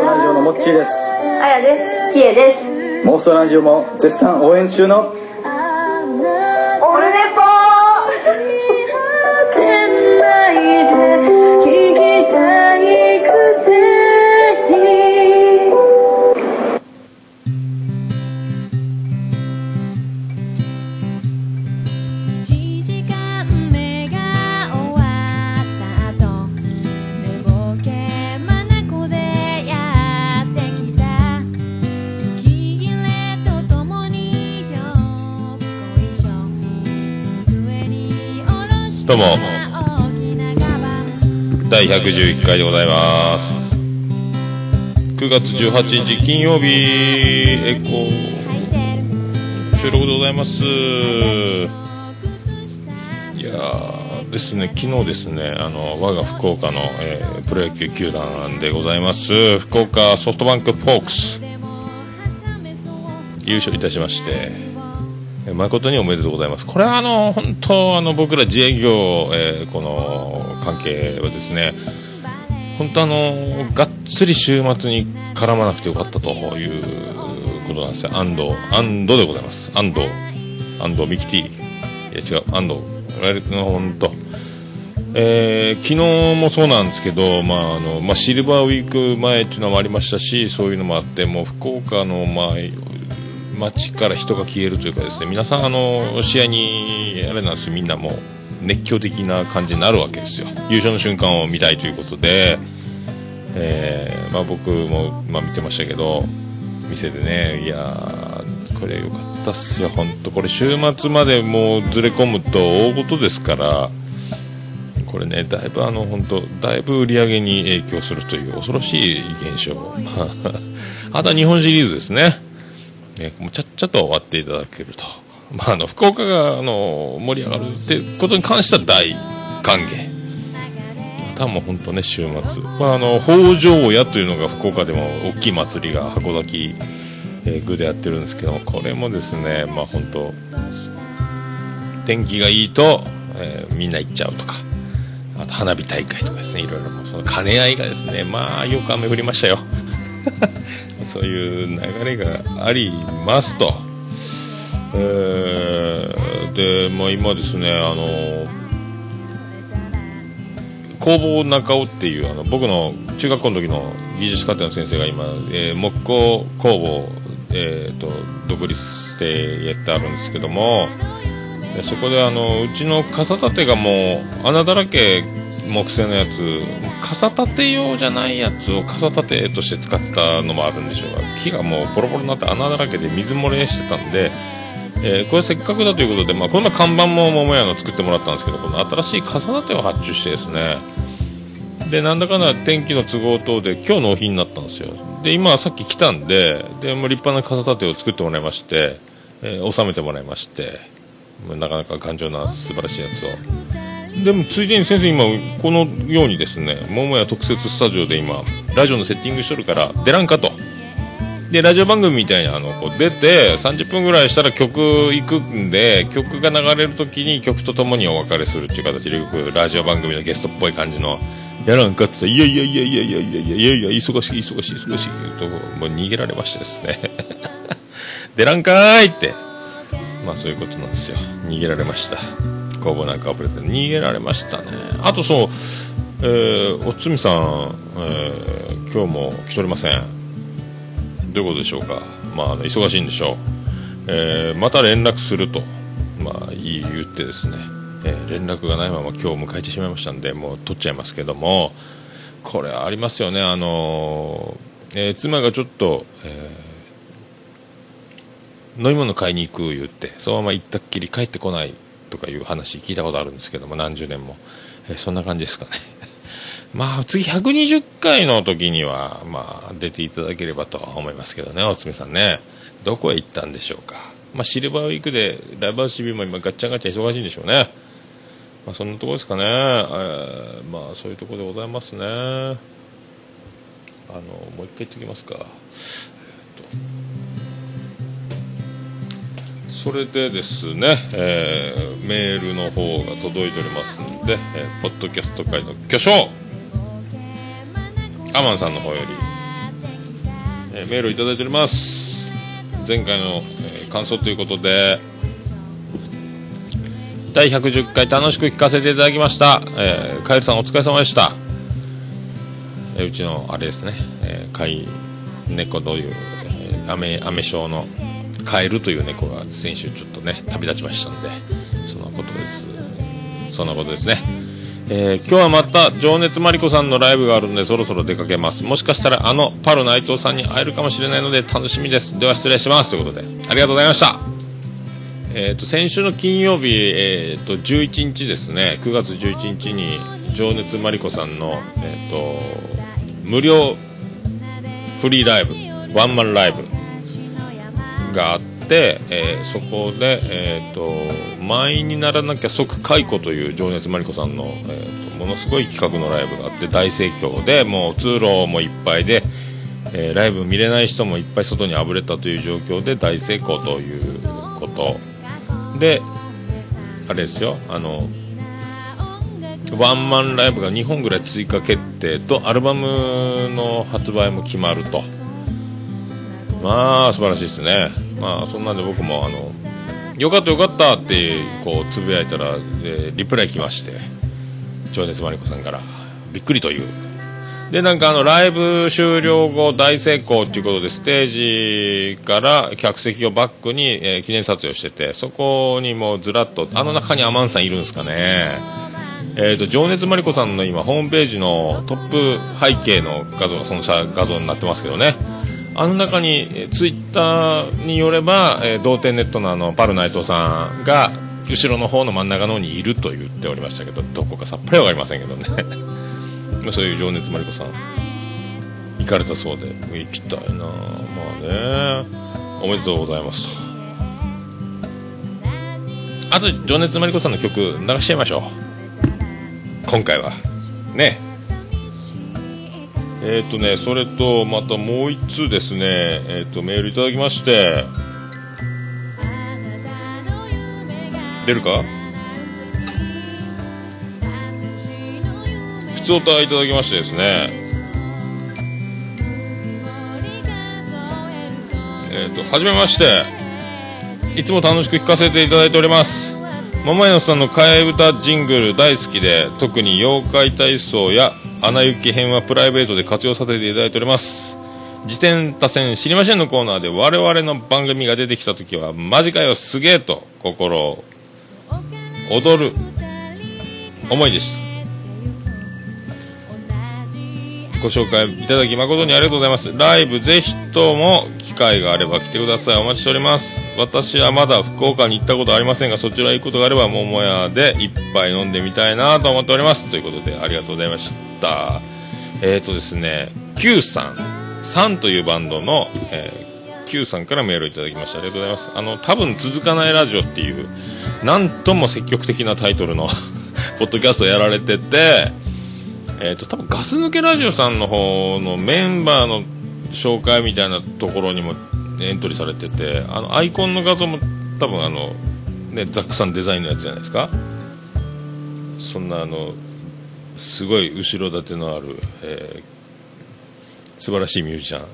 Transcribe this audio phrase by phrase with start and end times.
[0.00, 0.90] ラジオのモッチーです
[1.42, 1.76] あやで
[2.10, 2.18] す。
[2.18, 3.04] きえです。
[3.04, 5.12] モンストラジオも絶賛応援中の
[39.12, 39.26] どうも。
[41.68, 43.52] 第111回でございます。
[43.52, 48.78] 9月18日金曜日エコ履いて
[49.72, 50.64] る収録でございます。
[50.64, 50.64] い
[53.44, 59.58] やーですね昨日ですねあの我が福岡の、えープロ野球球団でございます。
[59.58, 61.38] 福岡ソフトバンクフォークス。
[63.44, 64.71] 優勝いたしまして。
[65.54, 66.66] 誠におめでとうございます。
[66.66, 71.74] これはあの本当あの僕ら自営業、えーこの関係はですね
[72.78, 76.82] 本当あのがっつり週末に絡まなくてよかったという
[77.66, 78.10] ことなんですよ。
[78.14, 79.72] 安藤安藤でございます。
[79.74, 80.06] 安藤
[80.80, 81.50] 安藤ミキティ
[82.12, 82.80] いや違う安藤。
[83.20, 84.12] 我々の本当。
[85.14, 92.46] えー昨日もそうなんですけど、まああのまあ、シルバーウィーク前っていうのもありましたしそういうのもあってもう福岡の、まあ、
[93.58, 98.12] 街から人が消えるというかですね皆さんあの試合にあれなんですみんなもう
[98.62, 100.46] 熱狂的な感じになるわけですよ。
[100.68, 102.58] 優勝の瞬間を見たいということで、
[103.56, 106.24] えーまあ、僕も、まあ、見てましたけど
[106.88, 107.62] 店でね。
[107.62, 108.44] いや
[108.78, 109.88] これ良かったっすよ。
[109.88, 112.58] 本当これ週末までもうずれ込むと
[112.88, 113.90] 大事ですから。
[115.06, 119.94] これねだいぶあの本当だいぶ売り上げに影響するという恐ろしい現象。
[121.12, 122.51] あ とは日本シリーズですね。
[123.18, 125.04] ね、もうちゃっちゃと終わっていただけると、
[125.52, 129.16] まあ、あの福岡があの盛り上がるってことに関しては大
[129.62, 130.12] 歓迎。
[131.32, 136.74] あとはもう本当ね週末、まあ、あの北条屋というのが福岡でも大きい祭りが函館、
[137.46, 140.34] え、具でやってるんですけどこれもですねまあ本当
[142.04, 143.02] 天気がいいと、
[143.36, 144.54] えーみんな行っちゃうとか。
[145.42, 149.58] あと花火大会とかですねいろいろもその兼ね合いがですねまあよく雨降りましたよ。
[151.04, 152.92] そういう流れがあり
[153.26, 153.72] ますと。
[154.94, 158.44] えーで、まあ、今ですね、あの、
[161.00, 167.08] 工房中尾っていう、あの、僕の中学校の時の技術課程の先生が今、えー木工工房、
[167.54, 168.08] えーと、
[168.48, 170.88] 独立してやってあるんですけども、
[171.82, 175.24] そこであの、うちの傘立てがもう穴だらけ
[175.66, 176.60] 木製のやつ
[177.00, 184.32] 傘立て用じゃないやつを傘立てとして使ってたのもあるんでしょうが木がもうボロボロになって穴だらけで水漏れしてたんで、
[185.04, 190.78] えーこれせっかくだということで、まあ、こんな看板も桃屋の作ってもらったんですけどこの新しい傘立てを発注してですね。
[191.90, 194.94] でなんだかんだ天気の都合等で今日納品になったんですよ。
[195.22, 198.98] で今さっき来たんででもう立派な傘立てを作ってもらいまして、
[199.42, 200.78] えー収めてもらいまして
[201.48, 203.81] なかなか頑丈な素晴らしいやつを。
[204.24, 205.24] でもついでに先生今
[205.60, 208.44] このようにですね桃屋特設スタジオで今
[208.76, 210.50] ラジオのセッティングしとるから出らんかと。
[211.50, 221.18] でラジオ番組みたいにあのこう出て30分ぐらいしたら曲行くんで曲が流れる時に曲とともにお別れするっていう形でよくラジオ番組のゲストっぽい感じの
[221.66, 226.98] やらんかっつったらいやいやいやいやいやいやいやいやいや忙しい忙しい忙しいともう逃げられましてですね。
[228.34, 229.34] 出らんかーいって。
[230.24, 231.18] まあそういうことなんですよ。
[231.48, 232.61] 逃げられました。
[232.82, 234.64] 工房なんかプレゼン逃げられましたね。
[235.02, 235.48] あとそう
[236.24, 240.02] えー、おつみさん、えー今日も来ておりません。
[241.32, 242.02] どういうことでしょうか。
[242.36, 243.36] まあ、忙しいんでしょう、
[244.08, 245.62] えーまた連絡すると。
[246.18, 247.56] まあ言い言ってですね、
[248.04, 251.72] えー連絡がないまま今日迎えてしまいましたんでもう取っちゃいますけども。
[252.42, 253.40] これありますよね。
[253.40, 256.72] あのーえー妻がちょっと、えー
[258.78, 261.74] 飲み物買いに行く言ってそのまま行ったっきり帰ってこない
[262.12, 264.36] とかいう話聞いたことあるんですけども何十年も、
[264.88, 265.70] えそんな感じですかね。
[266.74, 272.40] まあ次120回の時にはまあ出ていただければとは思いますけどねおつみさんね。
[272.84, 273.96] どこへ行ったんでしょうか。
[274.34, 277.70] まあシルバーウィークでライブハウス TV も今ガッチャンガチャ忙しいんでしょうね。
[278.66, 282.04] まあそんなところですかね、えーまあそういうところでございますね。
[282.04, 282.06] あ
[284.14, 284.20] の
[284.56, 285.36] もう一回言っておきますか。
[285.38, 287.01] えっと。
[289.82, 296.30] それでですね、えーメールの方が届いておりますんで、えーポッドキャスト界の巨匠
[298.32, 299.08] アマンさんの方より、
[300.74, 302.30] えーメールをいただいております。
[302.86, 305.00] 前回の、えー感想ということで
[307.34, 311.32] 第110回楽しく聞かせていただきました、えー、カエルさんお疲れ様でした、
[312.96, 313.92] えーうちのあれですね、
[314.22, 314.86] えー、飼い
[315.48, 317.84] 猫という、えー、アメアメ症の
[318.42, 321.28] カエルという猫が先週ちょっとね旅立ちましたんで
[321.86, 322.66] そのことです。
[323.50, 324.16] そんなことですね。
[324.90, 328.64] えー今日はまた情熱マリコさんのライブがあるのでそろそろ出かけます。
[328.64, 332.18] もしかしたらあのパル内藤さんに会えるかもしれないので楽しみです。
[332.18, 332.90] では失礼します。
[332.90, 334.18] ということでありがとうございました。
[335.34, 338.78] えー、と先週の金曜日、えー、と11日ですね。
[338.82, 339.98] 9月11日に
[340.34, 342.38] 情熱マリコさんの、えー、と
[343.24, 343.76] 無料
[345.00, 345.54] フリーライブ
[345.98, 346.62] ワンマンライブ
[348.12, 359.22] があって、えーそこで、えー、と満員にならなきゃ即解雇という情熱マリコさんの、えー、とものすごい企画のライブがあって大盛況でもう通路もいっぱいで、
[359.92, 364.20] えーライブ見れない人もいっぱい外にあぶれたという状況で大成功という
[364.58, 364.96] こと。
[365.78, 366.00] で
[367.08, 368.08] あれですよあの
[369.76, 375.02] ワンマンライブが2本ぐらい追加決定とアルバムの発売も決まると。
[376.62, 377.90] まあ素晴らしいですね。
[378.20, 379.42] まあそんなんで僕もあの
[380.16, 383.92] よかったよかったってこうつぶやいたら、えーリプライ来まして
[384.92, 385.80] 情熱マリコさんから
[386.32, 386.86] びっくりという。
[387.72, 398.82] でなんかあのライブ終了後大成功ということでステージから客席をバックに、えー記念撮影をしててそこにもうずらっとあの中にアマンさんいるんですかね。
[399.34, 405.14] えー、と情熱マリコさんの今ホームページのトップ背景の画像がその写画像になってますけどね。
[405.74, 411.10] あの中にツイッターによれば、えー同点ネットのあのパル内藤さんが
[411.48, 415.44] 後ろの方の真ん中の方にいると言っておりましたけどどこかさっぱりわかりませんけどね。
[416.70, 417.66] そういう情熱マリコさん
[418.98, 419.66] 行かれたそうで
[419.98, 420.64] 行きたいな。
[420.64, 420.70] ま
[421.40, 422.06] あね。
[422.62, 423.72] おめでとうございますと。
[426.30, 427.70] あと情熱マリコさんの曲流
[428.00, 429.90] しちゃいましょう。
[429.90, 430.32] 今回は。
[430.94, 431.31] ね。
[433.24, 435.84] えっ、とねそれとまたもう一通ですね
[436.28, 437.84] えっ、とメールいただきまして。
[441.46, 441.82] 出るか？
[445.94, 447.50] 普通歌いただきましてですね。
[452.12, 453.24] えっ、とはじめまして。
[454.36, 456.41] いつも楽しく聞かせていただいております。
[456.84, 464.58] 桃井さんの替え歌ジングル大好きで特に妖怪体操やアナ雪編はプライベートで活用させていただいております。
[465.04, 471.04] 自転多線知りませんのコーナーで我々の番組が出てきた時はマジかよすげえと心を
[472.30, 472.72] 踊る
[474.10, 474.71] 思いでした。
[477.82, 479.76] ご紹介いただき誠にありがとうございます。
[479.76, 482.76] ライブぜひとも機会があれば来てください。
[482.76, 483.66] お待ちしております。
[483.76, 489.90] 私はまだ福岡に行ったことありませんがそちら行くことがあれば桃屋で一杯飲んでみたいなと思っております。
[489.90, 491.80] ということでありがとうございました。
[492.40, 494.62] えっ、ー、とですね Q さん。
[494.62, 496.52] さんというバンドの、えー
[496.92, 498.18] Q さんからメールをいただきました。
[498.18, 498.70] ありがとうございます。
[498.74, 500.68] あの多分続かないラジオっていう
[501.24, 503.08] なんとも積極的なタイトルの
[503.78, 505.32] ポッドキャストをやられてて
[506.20, 509.42] えー、と多分ガス抜けラジオさんの方のメンバーの
[509.90, 511.52] 紹介みたいなところにも
[512.00, 514.18] エントリーされててあのアイコンの画像も
[514.60, 515.14] 多分あの、
[515.70, 517.28] ね、ザックさんデザインのやつじゃないですか？
[518.78, 519.52] そんなあの
[520.36, 522.72] すごい後ろ盾のある、えー
[523.98, 524.82] 素晴らしいミュージシャン。
[524.82, 524.84] い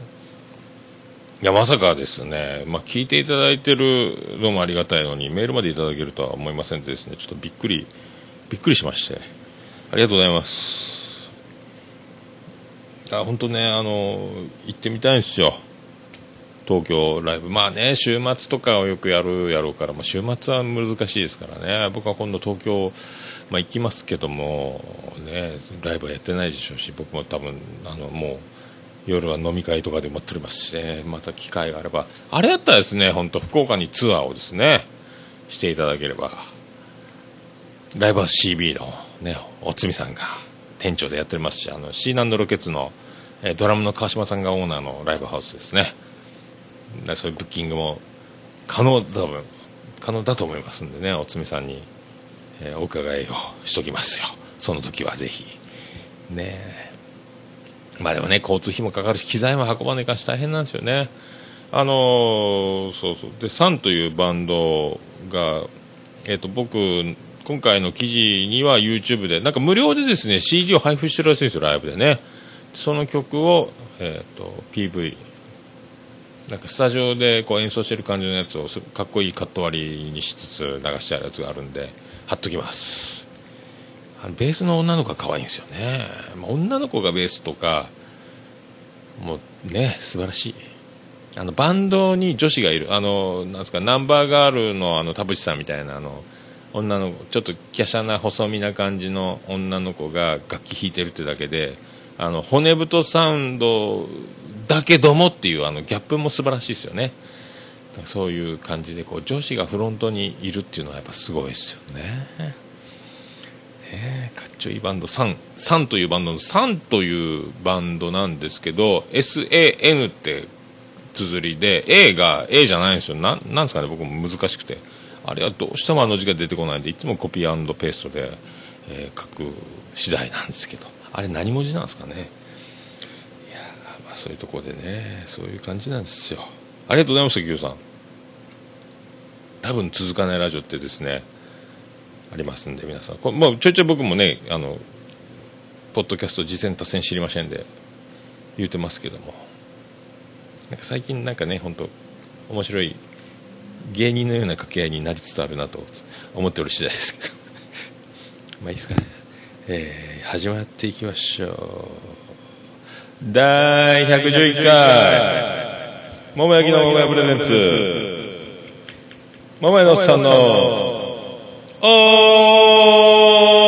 [1.41, 7.17] やまさかですね、まあ、聞いていただいてるのもありがたいのにメールまでいただけるとは思いませんでですね。
[7.17, 7.87] ちょっとびっくり
[8.51, 9.19] びっくりしまして。
[9.91, 10.98] ありがとうございます。
[13.13, 14.31] あ本当ねあの
[14.67, 15.55] 行ってみたいんですよ。
[16.67, 17.49] 東京ライブ。
[17.49, 21.91] まあね週末とかをよくやるやろうから、まあ、週末は難しいですからね。
[21.95, 22.93] 僕は今度東京、
[23.51, 24.85] まあ、行きますけども
[25.25, 27.55] ねライブはやってないでしょうし僕も多分
[27.87, 28.35] あのも
[29.07, 31.03] う夜は飲み会とかで待っておりますしね。
[31.07, 32.07] また機会があれば。
[32.31, 34.85] あれやったらですね本当福岡にツアーをですね
[35.49, 36.31] していただければ。
[37.97, 40.21] ライブハウス CB のねおつみさんが
[40.79, 42.93] 店長でやっておりますしあのシーナンドロケツの、
[43.43, 45.85] えードラムの川島さんがオーナーのライブハウスですね。
[47.07, 48.01] でそういうブッキングも
[48.67, 49.29] 可能だと
[50.01, 51.83] 可能だと思いますんでねおつみさんに、
[52.61, 53.27] えーお伺いを
[53.65, 54.27] しときますよ。
[54.59, 55.45] その時はぜひ。
[56.31, 56.61] ね。
[57.99, 61.09] えまあでもね交通費もかかるし機材も運ばないかし大変なんですよね。
[61.73, 63.31] あのーそうそう。
[63.41, 65.65] でサンというバンドが
[66.25, 66.77] えっ、と僕
[67.49, 72.19] 今回の記事には YouTube でなんか無料でですね CD を配布してるらしいんですよライブでね。
[72.75, 75.17] その曲をえっ、と PV
[76.51, 81.89] なんかスタジオでこう演奏してる感じのやつをすかっこいいカット割りにしつつ流してあるやつがあるんで
[82.27, 83.27] 貼っときます。
[84.23, 87.89] あのベースの女の子が可愛いんですよね、まあ女の子がベースとか
[89.25, 90.55] もうね素晴らしい。
[91.39, 92.93] あのバンドに女子がいる。
[92.93, 96.23] あのなんですかナンバーガールのあの田淵さんみたいなあの
[96.73, 101.75] 女の子ちょっと華奢な細身な感じの女の子が楽器弾いてるってだけで
[102.19, 104.07] あの骨太サウンド
[104.67, 107.13] だけどもっていうあのギャップも素晴らしいですよね。
[108.05, 112.27] そういう感じでこう女子がフロントにいるっていうのはやっぱすごいですよね。
[113.91, 115.07] えーかっちょいいバンド。
[115.07, 120.47] サンサンというバンドのサンというバンドなんですけど SAN って
[121.15, 123.17] 綴りで A が A じゃないんですよ。
[123.17, 124.79] ななんですかね僕も難しくて。
[125.29, 128.31] あれはどうしてもあの字が出てこないんでいつもコピーペーストで、
[128.89, 129.53] えー書く
[129.95, 130.87] 次第なんですけど。
[131.13, 132.15] あれ何文字なんですかね。
[132.15, 132.25] いや
[134.07, 136.41] まあそういうところでねそういう感じなんですよ。
[136.89, 137.75] ありがとうございました Q さん。
[139.61, 141.23] 多分続かないラジオってですね
[142.33, 143.17] ありますんで皆さん。
[143.17, 144.79] こ、まあ、ちょいちょい僕もねあの
[145.95, 147.67] ポッドキャスト実践達成知りませんで
[148.57, 149.35] 言うてますけども。
[150.71, 151.89] なんか最近なんかね本当
[152.51, 152.95] 面白い
[153.93, 155.85] 芸人のような掛け合いになりつつあるなと
[156.35, 157.35] 思っておる次第ですけど。
[158.63, 159.01] まあいいですか、
[159.69, 161.53] えー始まっていきましょう。
[163.23, 165.49] 第111回。
[166.37, 168.19] 桃焼きの桃屋プレゼンツ。
[169.61, 170.31] 桃屋のおっさんの。
[171.81, 173.68] オ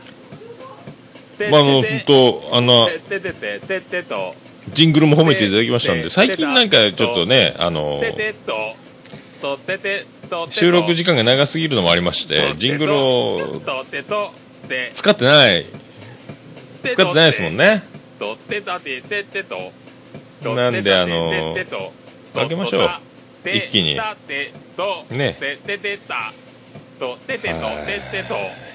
[1.49, 2.87] まああの本当あの
[4.69, 7.99] ジングルも褒めていただきましたんで最近なんかちょっとねあの
[10.49, 13.39] 収録時間が長すぎるのもありましてジングルを
[14.93, 15.65] 使ってない
[16.89, 17.83] 使ってないですもんね
[20.55, 21.53] なんであの
[22.33, 22.81] かけましょう
[23.67, 23.95] 一気に
[25.17, 25.37] ね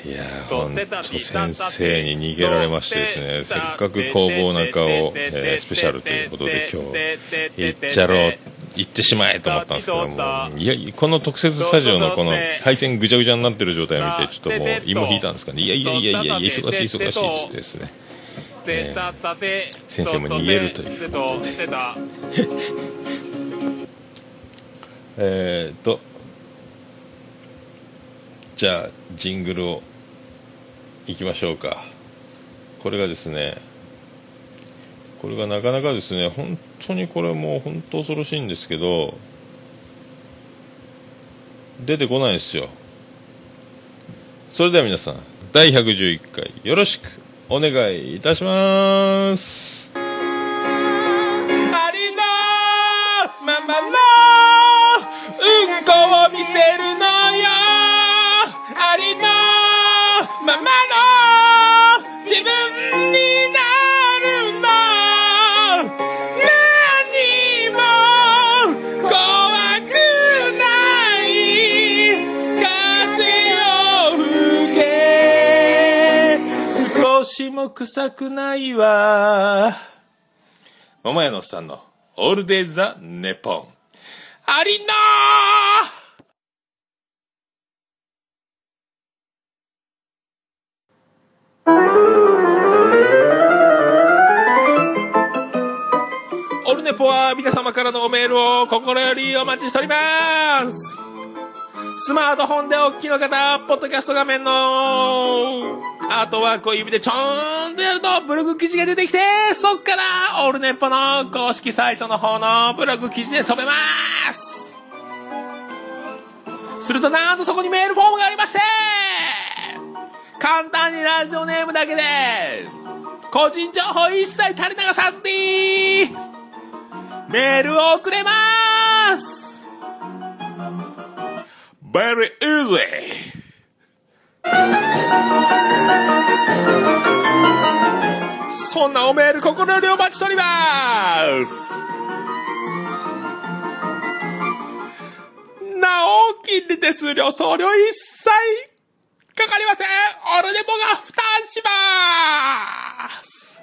[0.05, 0.13] い。
[0.13, 3.45] やーほんと先生に逃げられましてですね。
[3.45, 8.39] せっかく工房中を、えースペシャルということで今日行っちゃろう
[8.77, 10.51] 行ってしまえと思ったんですけども。
[10.57, 15.63] いやこの特設スタジオのこの配線ぐちゃぐちゃになってる状態を見てちょっともう芋引いたんですかね。
[15.63, 17.93] いやいやいやいやいや忙しい忙しいっつってですね。
[18.69, 18.95] えー
[19.87, 21.69] 先生も逃げるということで。
[25.19, 26.01] えーっと
[28.57, 29.83] じゃあジングルを
[31.07, 31.85] いきましょうか。
[32.83, 33.59] これがですね
[35.21, 39.13] これがなかなかですね本当にこれもう本当恐ろしいんですけど
[41.85, 42.71] 出てこないですよ。
[44.51, 45.17] それでは皆さん
[45.53, 47.11] 第111回よろしく
[47.51, 49.91] お願いいたします。
[49.95, 49.99] あ
[51.93, 52.23] りの
[53.45, 53.91] ままのう
[55.83, 55.93] んこ
[56.27, 57.06] を見せるの
[60.47, 60.67] ままの
[62.23, 62.45] 自分
[63.11, 63.19] に
[63.51, 63.59] な
[64.23, 64.27] る
[64.61, 64.69] の
[66.39, 66.47] 何
[67.73, 67.77] も
[69.03, 69.11] 怖
[69.81, 69.91] く
[70.57, 70.63] な
[71.27, 71.29] い
[72.63, 72.63] 風
[73.59, 74.79] を吹け
[76.97, 79.77] 少しも臭くないわ。
[81.03, 81.83] 桃屋のおっさんの
[82.17, 83.67] オールデイ・ザ・ネポン。
[84.47, 84.87] ありの
[91.69, 91.73] オ
[96.77, 100.97] ルネポは皆様からのメールを心よりお待ちしております。
[102.07, 109.19] スマートフォンでお聞きの方、ポッドキャスト画面のアートワークを指でちょーんとやるとブログ記事が出てきて、
[109.55, 113.73] そっからオルネポの公式サイトの方のブログ記事で飛べま
[114.33, 114.81] す。
[116.81, 118.61] するとなんとそこにメールフォームがありまして
[120.39, 122.77] 簡単にラジオネームだけです。
[123.31, 126.11] 個人情報一切垂れ流さずに
[127.31, 129.67] メールを送れまーす。
[131.83, 132.77] ベリーイージー
[138.51, 140.45] そんなおメール心よりお待ちしておりま
[141.47, 141.77] す。
[145.81, 148.76] なお、金利手数料、送料一切
[149.37, 149.87] かかりません。
[150.39, 151.71] オルネポが負担しま
[153.23, 153.63] す。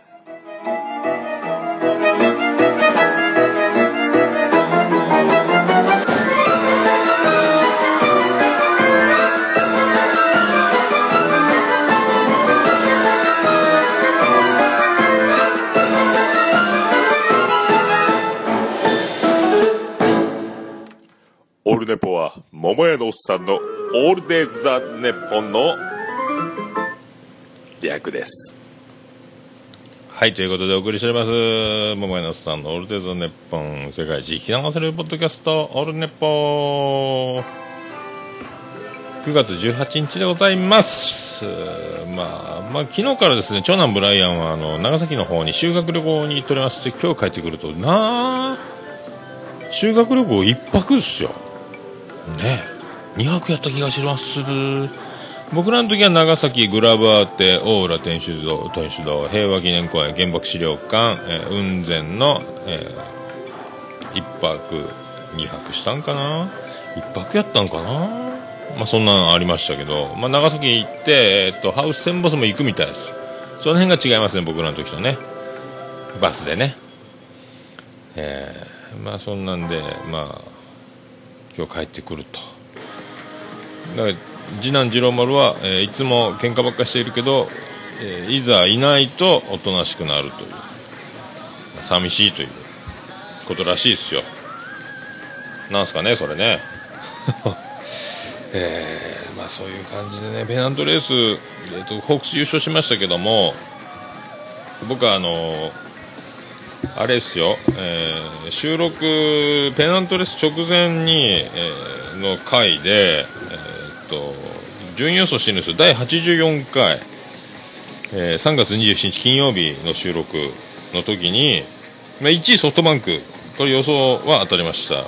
[21.66, 23.60] オルネポは、桃屋のおっさんの
[23.96, 25.78] オールデイズ・ザ・ネッポンの
[27.80, 28.56] 略です。
[30.10, 31.96] はい、ということでお送りしております。
[32.00, 36.26] 桃屋のおっさんのオールデイズ・ザ・ネッポン、世界一聞き流せるポッドキャスト、オールネッポ
[37.42, 37.44] ン
[39.26, 41.46] 9月18日でございます。
[42.16, 48.58] まあ、まあ、昨日からですね、長男ブライアンは、あの、長崎の方に修学旅行に行っておりまして、今日帰ってくると、なあ、
[49.70, 51.30] 修学旅行一泊ですよ。
[52.42, 52.73] ねえ
[53.16, 54.40] 2泊やった気がします。
[55.54, 62.80] 僕らの時は長崎グラバーテ大浦天主堂天主堂平和記念公園原爆資料館、えー雲仙の、え
[64.16, 64.90] 1泊
[65.36, 66.50] 2泊したんかな
[66.96, 68.10] ？1泊やったんかな？
[68.78, 73.14] まあそんなのありましたけど、まあ、長崎行って、えー、とハウステンボスも行くみたいです。
[73.60, 75.18] その辺が違いますね僕らの時とね。
[76.20, 76.74] バスでね。
[78.16, 80.42] えーまあそんなんでまあ
[81.56, 82.53] 今日帰ってくると。
[83.96, 84.16] だから
[84.62, 87.48] 次男次郎丸は、えーいつも喧嘩ばっかしているけど、
[88.02, 90.54] えーいざいないとおとなしくなるという。
[91.82, 92.48] 寂しいという
[93.48, 94.22] ことらしいですよ。
[95.70, 96.60] なんすかねそれね。
[98.54, 101.14] えーまあそういう感じでねペナントレース、
[101.76, 103.56] えー、とホークス優勝しましたけども
[104.88, 105.72] 僕はあの
[106.96, 113.26] あれですよ、えー収録、ペナントレース直前に、えーの回で、えー、
[114.96, 115.76] 順位予想してるんですよ。
[115.78, 117.00] 第84回、
[118.14, 120.38] えー3月27日金曜日の収録
[120.94, 121.64] の時に、
[122.22, 123.22] まあ、1位ソフトバンク、
[123.58, 125.06] これ予想は当たりました。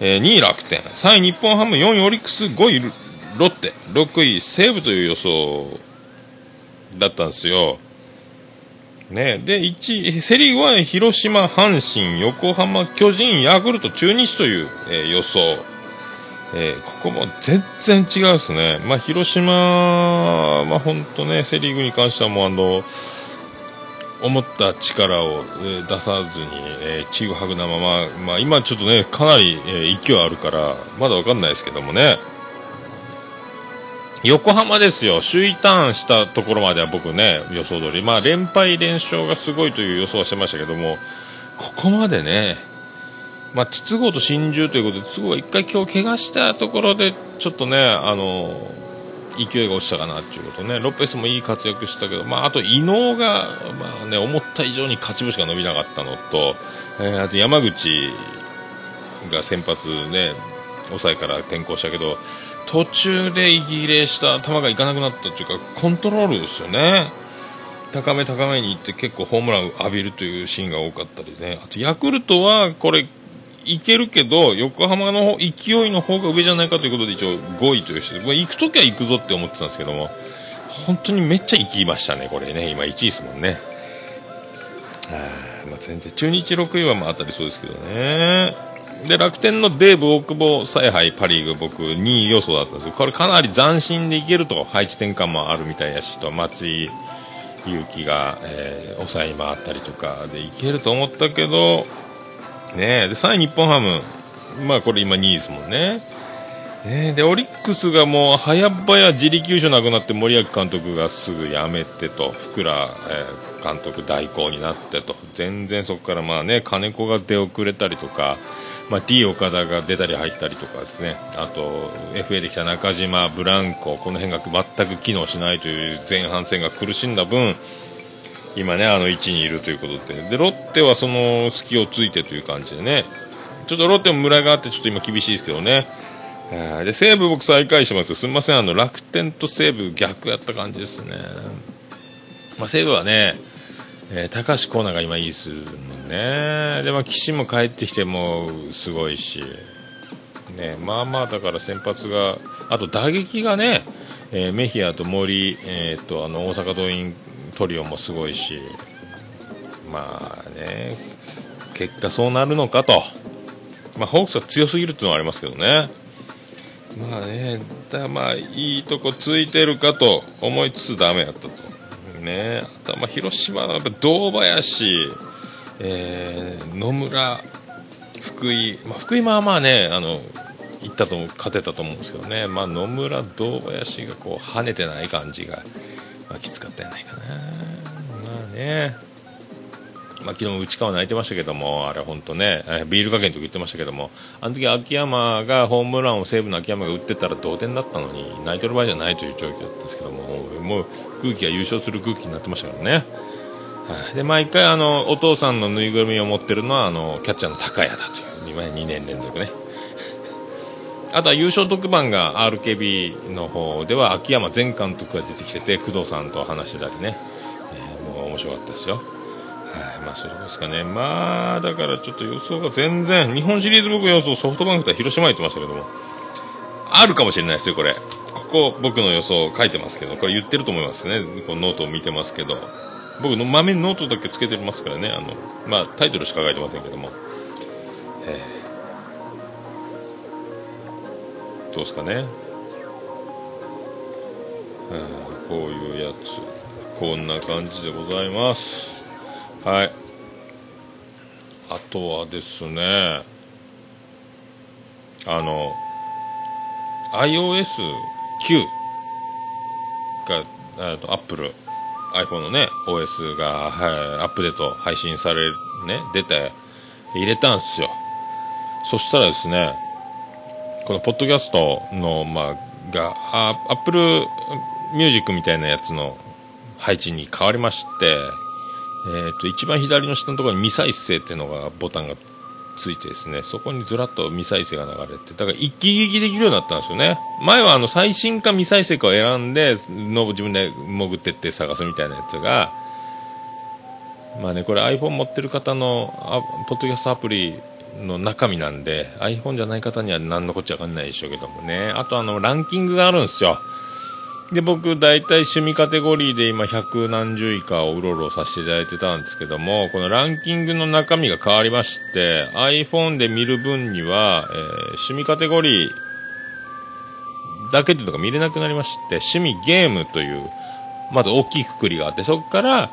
[0.00, 2.80] えー2位楽天、3位日本ハム、4位オリックス、5位
[3.38, 5.78] ロッテ、6位西武という予想
[6.98, 7.78] だったんですよ。
[9.10, 15.58] ね、で1位セ・リーグは広島、阪神、横浜、巨人、ヤクルト、中日という、えー予想、
[16.54, 22.82] えーここも全然違うですね、まあ、広島は本当ね、セ・リーグに関してはもうあの
[24.22, 25.44] 思った力を、
[25.88, 26.48] 出さずに、
[26.82, 32.18] えー、ちぐはぐなまま、まあ、今ちょっとね、かなり、え勢いあるから、まだわかんないですけどもね。
[34.22, 40.98] 横浜ですよ、首位ターンしたところまでは僕ね、予想通り、まあ、連敗、連勝がすごいという予想はしてましたけども、
[41.56, 42.58] ここまでね、
[43.54, 48.70] まあ、筒香と真珠ということで、筒香が一回今日怪我したところで、ちょっとね、あの、
[49.38, 56.56] 勢いが落ちたかなっていうことね、ロペスもいい活躍したけど、まあ、あと伊能が、まあね、思った以上に勝ち星が伸びなかったのと、
[57.00, 57.88] えーあと山口
[59.30, 60.32] が先発ね、
[60.88, 62.18] 抑えから転向したけど、
[62.66, 67.10] 途中で息切れした球がいかなくなったっていうか、コントロールですよね。
[67.92, 71.58] 高め高めに行って結構ホームランを浴びるというシーンが多かったりね。
[71.64, 73.06] あとヤクルトはこれ、
[73.64, 80.10] いけるけど、横浜の勢いの方が上じゃないかということで一応5位というして、まあ、行くときは行くぞって思ってたんですけども、
[80.86, 82.70] 本当にめっちゃ行きましたね、これね。
[82.70, 83.58] 今1位ですもんね。
[85.10, 88.54] あまあ、全然、中日6位はまあ当たりそうですけどね。
[89.06, 96.90] で、楽天のデーブ、大久保、采配、パ・リーグ、僕、2位予想だったんですけど、これかなり斬新でいけると、配置転換もあるみたいやし、と、松井
[97.66, 101.86] 裕樹が、えー抑えに回ったりとかでいけると思ったけど、
[102.76, 103.04] ね。
[103.04, 104.00] え、で、3位日本ハム、
[104.66, 106.00] まあこれ今2位ですもんね。
[106.84, 118.38] ねえで、オリックスがもう早々自力優勝なくなって森脇監督がすぐ辞めてと、福良、えー監督代行になってと、全然そこからまあね、金子が出遅れたりとか、
[118.88, 124.40] まあ、T 岡田が出たり入ったりとかですね、あと FA できた中島、ブランコ、この辺が
[124.76, 127.54] 全く機能しないという前半戦が苦しんだ分、
[128.56, 133.04] 今ね、あの位置にいるということで、で、ロッテはその隙をついてという感じでね、
[133.66, 135.86] ちょっとロッテもムラがあって、ちょっと今厳しいですけどね、
[136.52, 138.14] あーで西武僕再開します。
[138.16, 138.58] すみません。
[138.58, 141.16] あの楽天と西武逆やった感じですね、
[142.58, 143.36] まあ、西武はね、
[144.12, 146.82] えー高橋光成が今いいですもんね。
[146.82, 149.44] で、まあ、岸も帰ってきてもすごいし、
[150.56, 153.82] ね、まあまあだから先発があと打撃がね、
[154.32, 157.14] えーメヒアと森、えー、とあの大阪桐蔭
[157.60, 158.58] トリオもすごいし
[159.92, 160.96] まあね
[161.74, 163.02] 結果そうなるのかと、
[163.98, 165.90] まあ、ホークスは強すぎるっていうのはありますけどね。
[166.98, 172.20] まあねだまあいいとこついてるかと思いつつダメやったと。
[172.22, 175.12] ねあとはまあ広島はやっぱ堂林、
[175.80, 177.40] えー野村
[178.22, 180.22] 福井、まあ、福井まあまあねあの
[180.80, 185.62] 行ったと勝てたと思うんですけどね、まあ、野村堂林がこう跳ねてない感じが、
[186.30, 188.96] まあ、きつかったんじゃないかなまあね
[190.24, 200.22] まあ、昨日内川泣いてましたけども、あれ本当ね、えービール加減とか言ってましたけども、あの時秋山がホームランを西武の秋山が打ってたら同点だったのに、泣いてる場合じゃないという状況だったんですけども、
[200.60, 200.86] もう
[201.22, 202.92] 空気が優勝する空気になってましたからね。
[202.92, 202.98] は
[204.12, 208.02] いで、毎回あの、お父さんのぬいぐるみを持ってるのは、あの、キャッチャーの高谷だと
[208.46, 209.48] いう、今2年連続ね。
[211.12, 217.16] あとは優勝特番が RKB の方では秋山前監督が出てきてて、工藤さんと話してたりね、
[217.74, 218.96] えーもう面白かったですよ。
[218.96, 219.04] はい、
[220.04, 220.84] まあそうですかね。
[220.84, 225.84] まあ、だからちょっと予想が全然、日本シリーズ僕予想ソフトバンクと広島言ってましたけども、
[226.92, 227.94] あるかもしれないですよ、これ。
[228.32, 231.22] ここ僕の予想書いてますけど、これ言ってると思いますね。
[231.46, 232.58] このノートを見てますけど。
[233.22, 235.08] 僕のまめにノートだけつけてますからね。
[235.08, 235.34] あの、
[235.66, 237.10] まあタイトルしか書いてませんけども。
[238.26, 238.59] えー
[241.74, 242.24] うですかね。
[244.90, 246.40] うんこういうやつ。
[246.98, 249.04] こんな感じでございます。
[249.64, 249.90] はい。
[251.68, 253.22] あとはですね、
[255.26, 255.72] あの、
[257.14, 258.64] iOS9
[260.28, 260.42] が、
[260.78, 261.52] えっと、Apple、
[262.14, 265.56] iPhone のね、OS が、はい、アップデート配信される、
[265.86, 266.52] ね、出て、
[267.14, 267.90] 入れたんですよ。
[268.90, 269.74] そしたらですね、
[270.86, 274.26] このポッドキャストの、まあ、が、あ Apple
[274.96, 276.16] Music みたいなやつの
[276.78, 278.16] 配置に変わりまして、
[279.06, 282.14] えー、と一番左の下のところに未再生っていうのがボタンが
[282.76, 287.18] ついてですねそこにずらっと未再生が流れてだから一気聞きできるようになったんですよね。
[287.44, 292.72] 前はあの最新か未再生かを選んでの自分で潜ってって探すみたいなやつが
[294.42, 296.12] まあねこれ iPhone 持ってる方の
[296.68, 297.60] ポッドキャストアプリ
[298.02, 301.92] の中身なんで iPhone じゃない方には何のこっちゃ分かんないでしょうけどもね。
[301.94, 303.58] あとあのランキングがあるんですよ。
[304.52, 315.90] で僕大体趣味カテゴリーで今百何十以下をうろうろさせていただいてたんですけどもこのランキングの中身が変わりまして iPhone で見る分には、えー趣味カテゴリー
[317.72, 320.50] だけというのが見れなくなりまして趣味ゲームという
[321.12, 322.90] まず大きいくくりがあってそこから、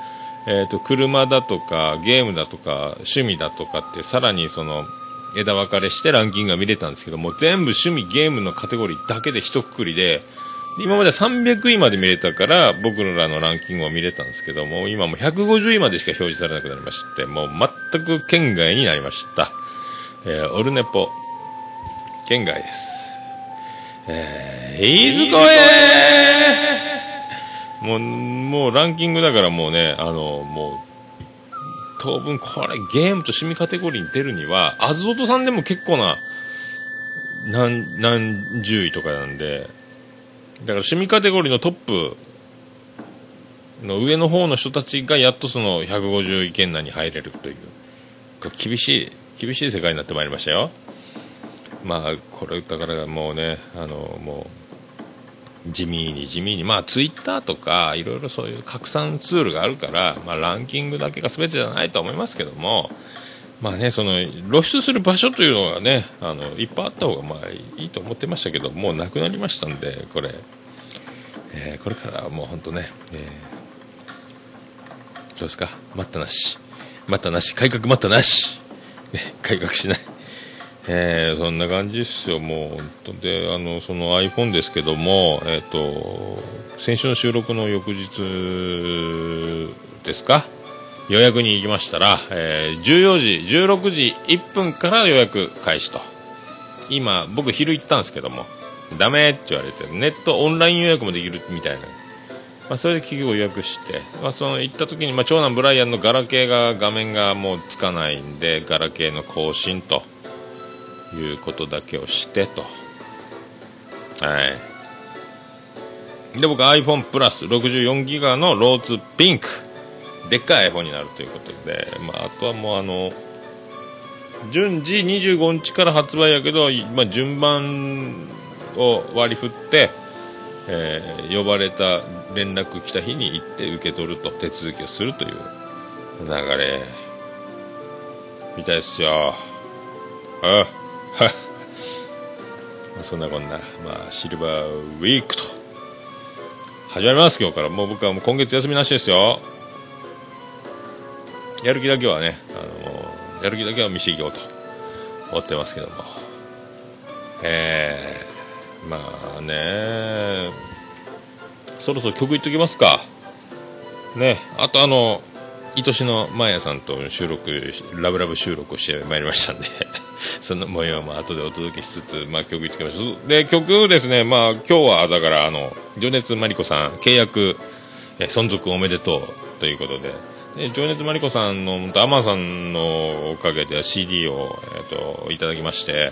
[0.47, 4.85] えー、と車だとかゲームだとか趣味だとかってさらにその
[5.37, 10.21] 枝分かれしてランキングが見れたんですけども全部趣味ゲームのカテゴリーだけで一括りで
[10.79, 17.49] 今までは300位まで見れたから僕らのランキングを見れたんですけども今も150位までしか表示されなくなりましてもう
[17.91, 19.51] 全く県外になりました、
[20.25, 21.09] えーオルネポ。
[22.27, 23.17] 県外です。
[24.09, 27.06] えー、飯塚へ
[27.81, 30.87] もうもうランキングだからもうねあのもう
[31.99, 36.17] 当分これゲームと趣味カテゴリーに出るにはアズオトさんでも結構な
[37.47, 39.69] 何何十位とかなんでだか
[40.67, 42.17] ら趣味カテゴリーのトップ
[43.83, 47.55] の上の方の人たちがやっとその150位圏内に入れるという
[48.57, 50.71] 厳しい厳しい世界になってまいりましたよ。
[51.83, 54.56] まあこれだからもうねあのもう
[55.71, 56.63] 地味に地味に。
[56.63, 62.89] まあツイッターとかいろいろそういう拡散ツールがあるから、まあ、ランキングだけが全てじゃないとは思いますけども
[63.61, 64.11] まあねその
[64.49, 67.49] 露出する場所というのがねあのいっぱいあった方がまあ
[67.79, 70.31] いいと思ってましたけどもうなくなりましたんでこれ、
[71.53, 73.57] えーこれからはもう本当ね、えー
[75.37, 75.69] どうですか？
[75.93, 76.57] 待ったなし。
[77.07, 77.53] 待ったなし。
[77.53, 78.59] 改革待ったなし、
[79.13, 79.99] ね、改革しない。
[80.89, 86.41] えーそんな感じですよ、もう本当で、あのその iPhone ですけども、えっ、と、
[86.77, 88.21] 先週の収録の翌日
[90.05, 90.45] ですか、
[91.09, 95.99] 予約に行きましたら、えー14時、16時1分から予約開始と。
[96.89, 98.45] 今、僕昼行ったんですけども、
[98.97, 101.79] ダメって言われて、ネットオンライン予約もできるみたいな。
[102.69, 110.03] まあ、それで企業予約して、まあ、その行った時に、まあ、長男ブライアンのガラケーが画面がもうつかないんでガラケーの更新と
[111.15, 112.61] いうことだけをしてと。
[112.61, 112.67] は
[116.35, 116.39] い。
[116.39, 119.47] で僕 iPhone プラス64ギガのローズピンク。
[120.29, 123.11] でっかい iPhone になるということで、まあ、あとはもうあの
[124.51, 128.27] 順次25日から発売やけど、まあ、順番
[128.75, 129.89] を割り振って、
[130.67, 132.01] えー呼ばれた
[132.35, 134.31] 連絡来た日に行って受け取ると。
[134.31, 135.33] 手続きをするという
[136.25, 136.81] 流れ。
[138.55, 139.33] みたいですよ。
[140.41, 140.86] ああ
[143.01, 145.43] そんなこんな、まあ、シルバーウィークと。
[146.89, 147.69] 始まります今日から。
[147.69, 149.39] もう僕はもう今月休みなしですよ。
[151.63, 154.39] やる気だけはねあのやる気だけは見していこうと。
[155.31, 155.93] 思ってますけども。
[157.43, 158.97] えー、ま
[159.37, 160.49] あね
[161.79, 163.01] そろそろ曲いっときますか。
[164.15, 164.39] ね。
[164.57, 165.21] あとあの
[165.79, 167.51] 愛しのマーヤさんと収録
[168.01, 169.65] ラブラブ収録をしてまいりましたんで
[170.41, 177.55] その模様も後でお届けしつつ、まあ、曲いってきましょうで曲ですねまあ今日はだからあの情熱マリコさん契約
[178.17, 180.13] え存続おめでとうということで
[180.55, 186.11] で情熱マリコさんのアマンさんのおかげで CD を、えっといただきまして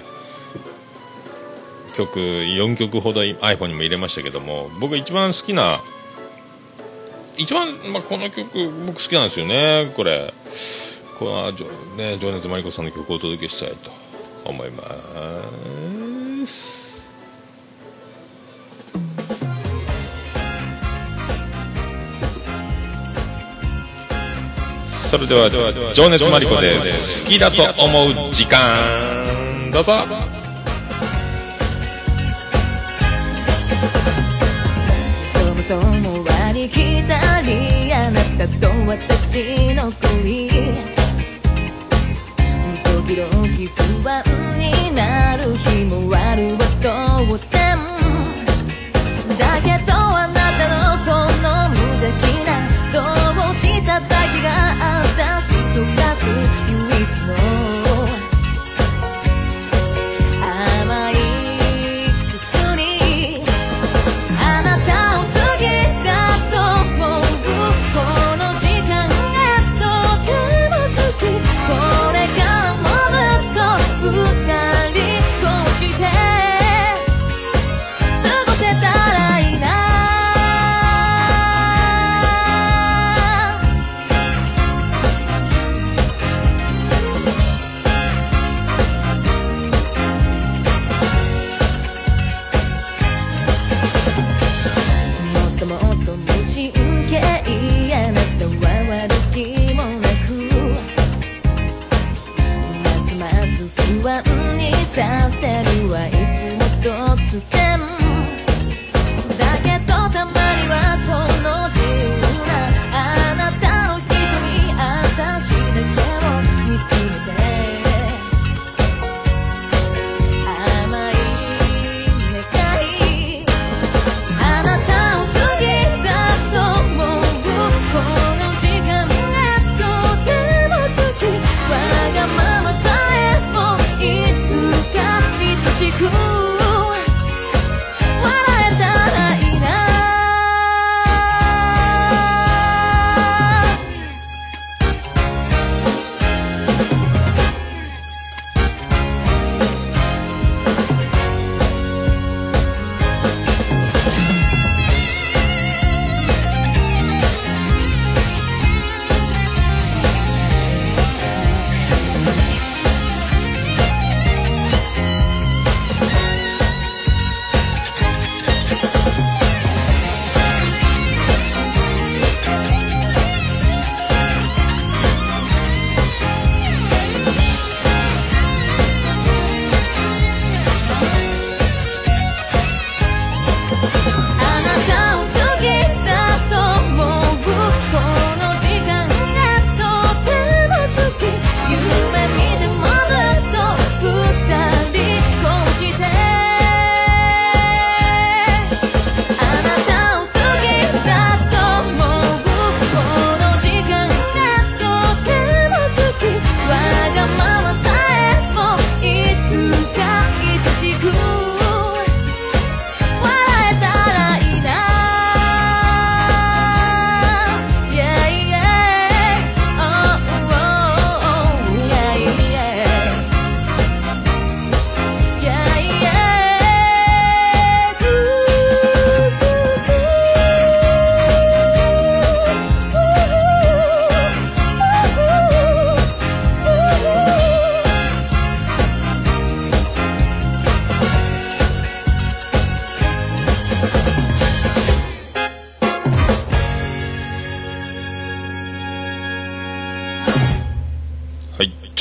[1.96, 5.82] 曲4曲ほど iPhone にも入れましたけども僕一番好きな
[7.38, 9.92] 一番、まあ、この曲僕好きなんですよね。
[9.96, 10.34] これ。
[11.20, 11.52] この、
[11.96, 13.92] ね、情熱マリコさんの曲をお届けしたいと
[14.44, 14.84] 思いま
[16.46, 16.86] す。
[25.10, 25.50] それでは
[25.94, 27.24] 情熱マリコです。
[27.24, 29.94] 好きだと思う時間どうぞ。
[35.34, 37.15] そもそも割りきたりあなた
[38.88, 40.55] 私の恋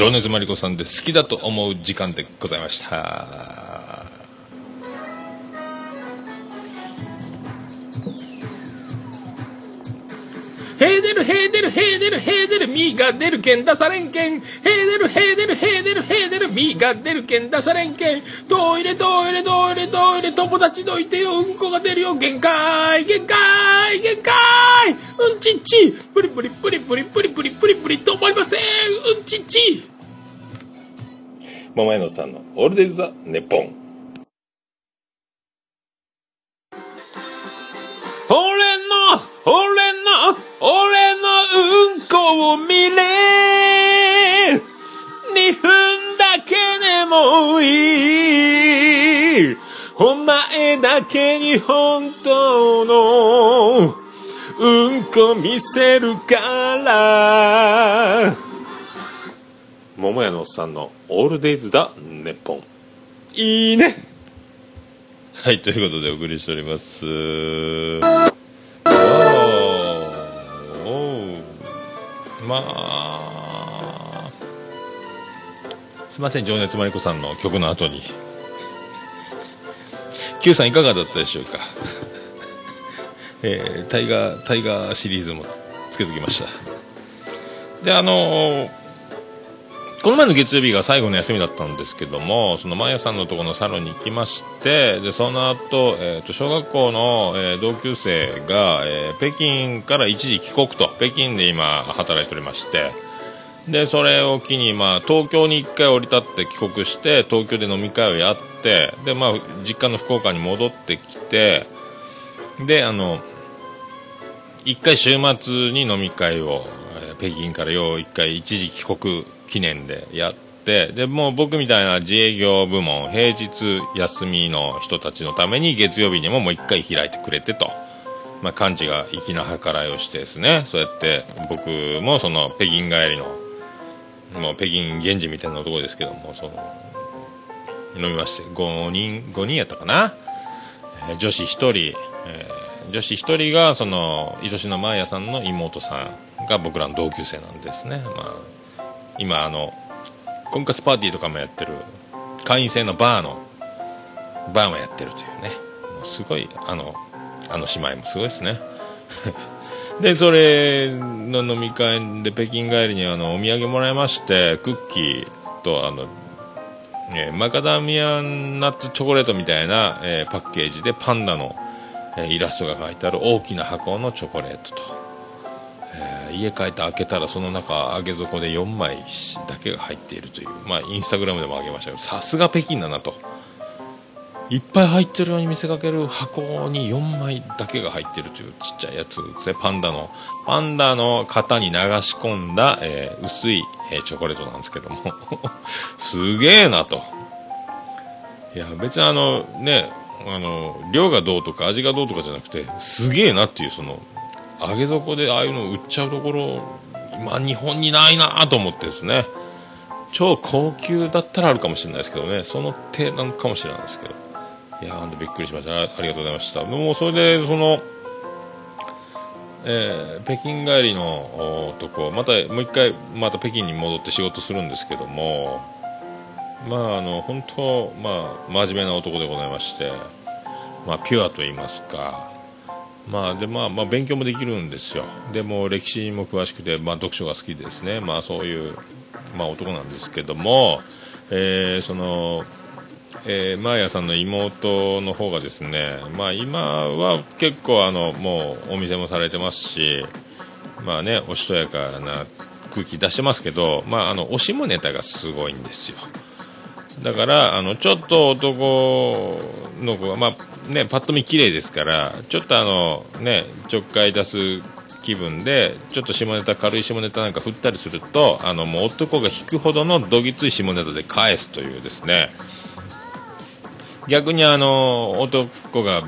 [0.04, 4.04] 情熱マリコさんで好きだと思う時間でございました。
[10.78, 24.34] ヘーデルヘーデルヘーデルヘーデルミーが出るけん出されんけんヘーデルヘーデルヘーデルヘーデルミーが出るけん出されんけんトイレトイレトイレトイレ友達どいてようんこが出るよ限界限界限界
[24.90, 29.83] うんちっちプリプリプリプリプリプリプリプリ止まりませんうんちっち
[31.76, 33.74] 桃屋のさんの「オールデイズ・ザ・ネポン」
[38.30, 38.38] 俺の
[39.44, 39.54] 俺
[40.04, 41.28] の俺の
[41.92, 43.02] うんこを見れ。
[44.54, 47.64] 2分だけでもい
[49.52, 49.56] い。
[49.96, 53.96] お前だけに本当の
[54.58, 56.36] うんこ見せるか
[56.84, 58.32] ら。
[59.96, 62.62] 桃屋のおっさんの「オールデイズ・だネッポン」
[63.34, 63.96] いいね。
[65.34, 67.04] はいということでお送りしております。
[67.04, 68.34] おー。
[70.84, 71.42] おー。
[72.46, 74.30] まあ。
[76.08, 78.00] すいません情熱マリコさんの曲の後に。
[80.40, 81.58] Q さんいかがだったでしょうか？
[83.42, 85.44] えー、タイガータイガーシリーズも
[85.90, 86.48] つけときました。
[87.82, 88.83] であのー
[90.04, 102.90] この前の月曜日が最後の休みだったんですけども、そのマヤさんのところのサロンに行きまして、で、その後、えっ、と、小学校の、えー同級生が、えー北京から一時帰国と、北京で今働いておりまして、
[103.66, 109.32] で、それを機に、まあ、東京に一回降り立って帰国して、東京で飲み会をやって、で、まあ、
[109.66, 111.66] 実家の福岡に戻ってきて、
[112.66, 113.20] で、あの、
[114.66, 116.66] 一回週末に飲み会を、
[117.08, 120.32] えー北京からよう一回一時帰国記念でやっ
[120.64, 127.70] てでもう僕みたいな自営業部門平日休みの人たちのために月曜日にももう一回開いてくれてと、
[128.42, 131.68] まあ、幹事が粋な計らいをしてですねそうやって僕
[132.02, 133.24] もその北京帰りの
[134.40, 136.84] もう北京現地みたいな男ですけどもその
[137.96, 140.14] 飲みまして5人5人やったかな、
[141.08, 146.10] えー女子1人、えー女子1人がその愛しのマーヤさんの妹さ
[146.42, 148.34] んが僕らの同級生なんですね、まあ、
[149.18, 149.72] 今あの
[150.50, 151.72] 婚活パーティーとかもやってる
[152.44, 153.42] 会員制のバーの
[154.52, 155.50] バーもやってるというね。
[155.94, 156.94] もうすごいあの
[157.48, 158.58] あの姉妹もすごいですね。
[160.00, 165.28] でそれの飲み会で北京帰りにあのお土産もらいましてクッキー
[165.62, 166.06] とあの
[167.14, 171.54] えーマカダミアンナッツチョコレートみたいな、えーパッケージでパンダの、
[172.16, 175.03] えーイラストが書いてある大きな箱のチョコレートと、
[175.98, 178.96] えー家帰って開けたらその中揚げ底で4枚
[179.48, 180.48] だけが入っているという。
[180.66, 183.14] まあインスタグラムでも上げましたけどさすが北京だなと。
[184.50, 189.56] いっぱい入ってるように見せかける箱に4枚だけが入ってるというちっちゃいやつですね。
[189.58, 190.10] パンダの
[190.44, 195.14] パンダの型に流し込んだ、えー薄い、えーチョコレートなんですけども。
[195.96, 197.02] すげえなと。
[198.54, 199.90] いや別にあのね
[200.26, 203.98] あの量がどうとか味がどうとかじゃなくてすげえなっていうその
[204.68, 206.62] 揚げ底でああいうの売っちゃうところ
[207.18, 209.24] 今日本にないなと思ってですね。
[210.12, 212.44] 超高級だったらあるかもしれないですけどね。
[212.44, 214.14] その程度かもしれないですけど。
[214.82, 215.72] いやーほんとびっくりしました。
[215.74, 216.64] あありがとうございました。
[216.64, 217.80] もうそれでその
[219.64, 225.62] えー北京帰りの男またもう一回また北京に戻って仕事するんですけども。
[226.68, 229.92] まああの本当まあ真面目な男でございまして。
[230.86, 232.33] まあピュアと言いますか。
[233.08, 235.04] まあでまあまあ勉強もできるんですよ。
[235.32, 238.00] でも歴史にも詳しくてまあ読書が好きですね。
[238.00, 238.74] まあそういう
[239.36, 240.80] まあ男なんですけども
[241.30, 242.44] えーその
[243.26, 250.04] えー、マーヤさんの妹の方がですね、まあ、今は結構あのもうお店もされてますし、
[250.84, 252.26] まあね、おしとやかな
[252.74, 255.98] 空気出してますけど、まあ、あのおしもネタがすごいんですよ。
[257.02, 259.38] だからあのちょっと男
[259.80, 264.36] の子が、まあね、パッと見綺麗ですからちょっとあの、ね、ちょっかい出す
[265.02, 272.30] 気分でちょっと下ネタ軽い下ネタなんか振ったりするとあのもう男が引くほどのどぎつい下ネタで返すというですね。
[274.08, 276.02] 逆にあの男が、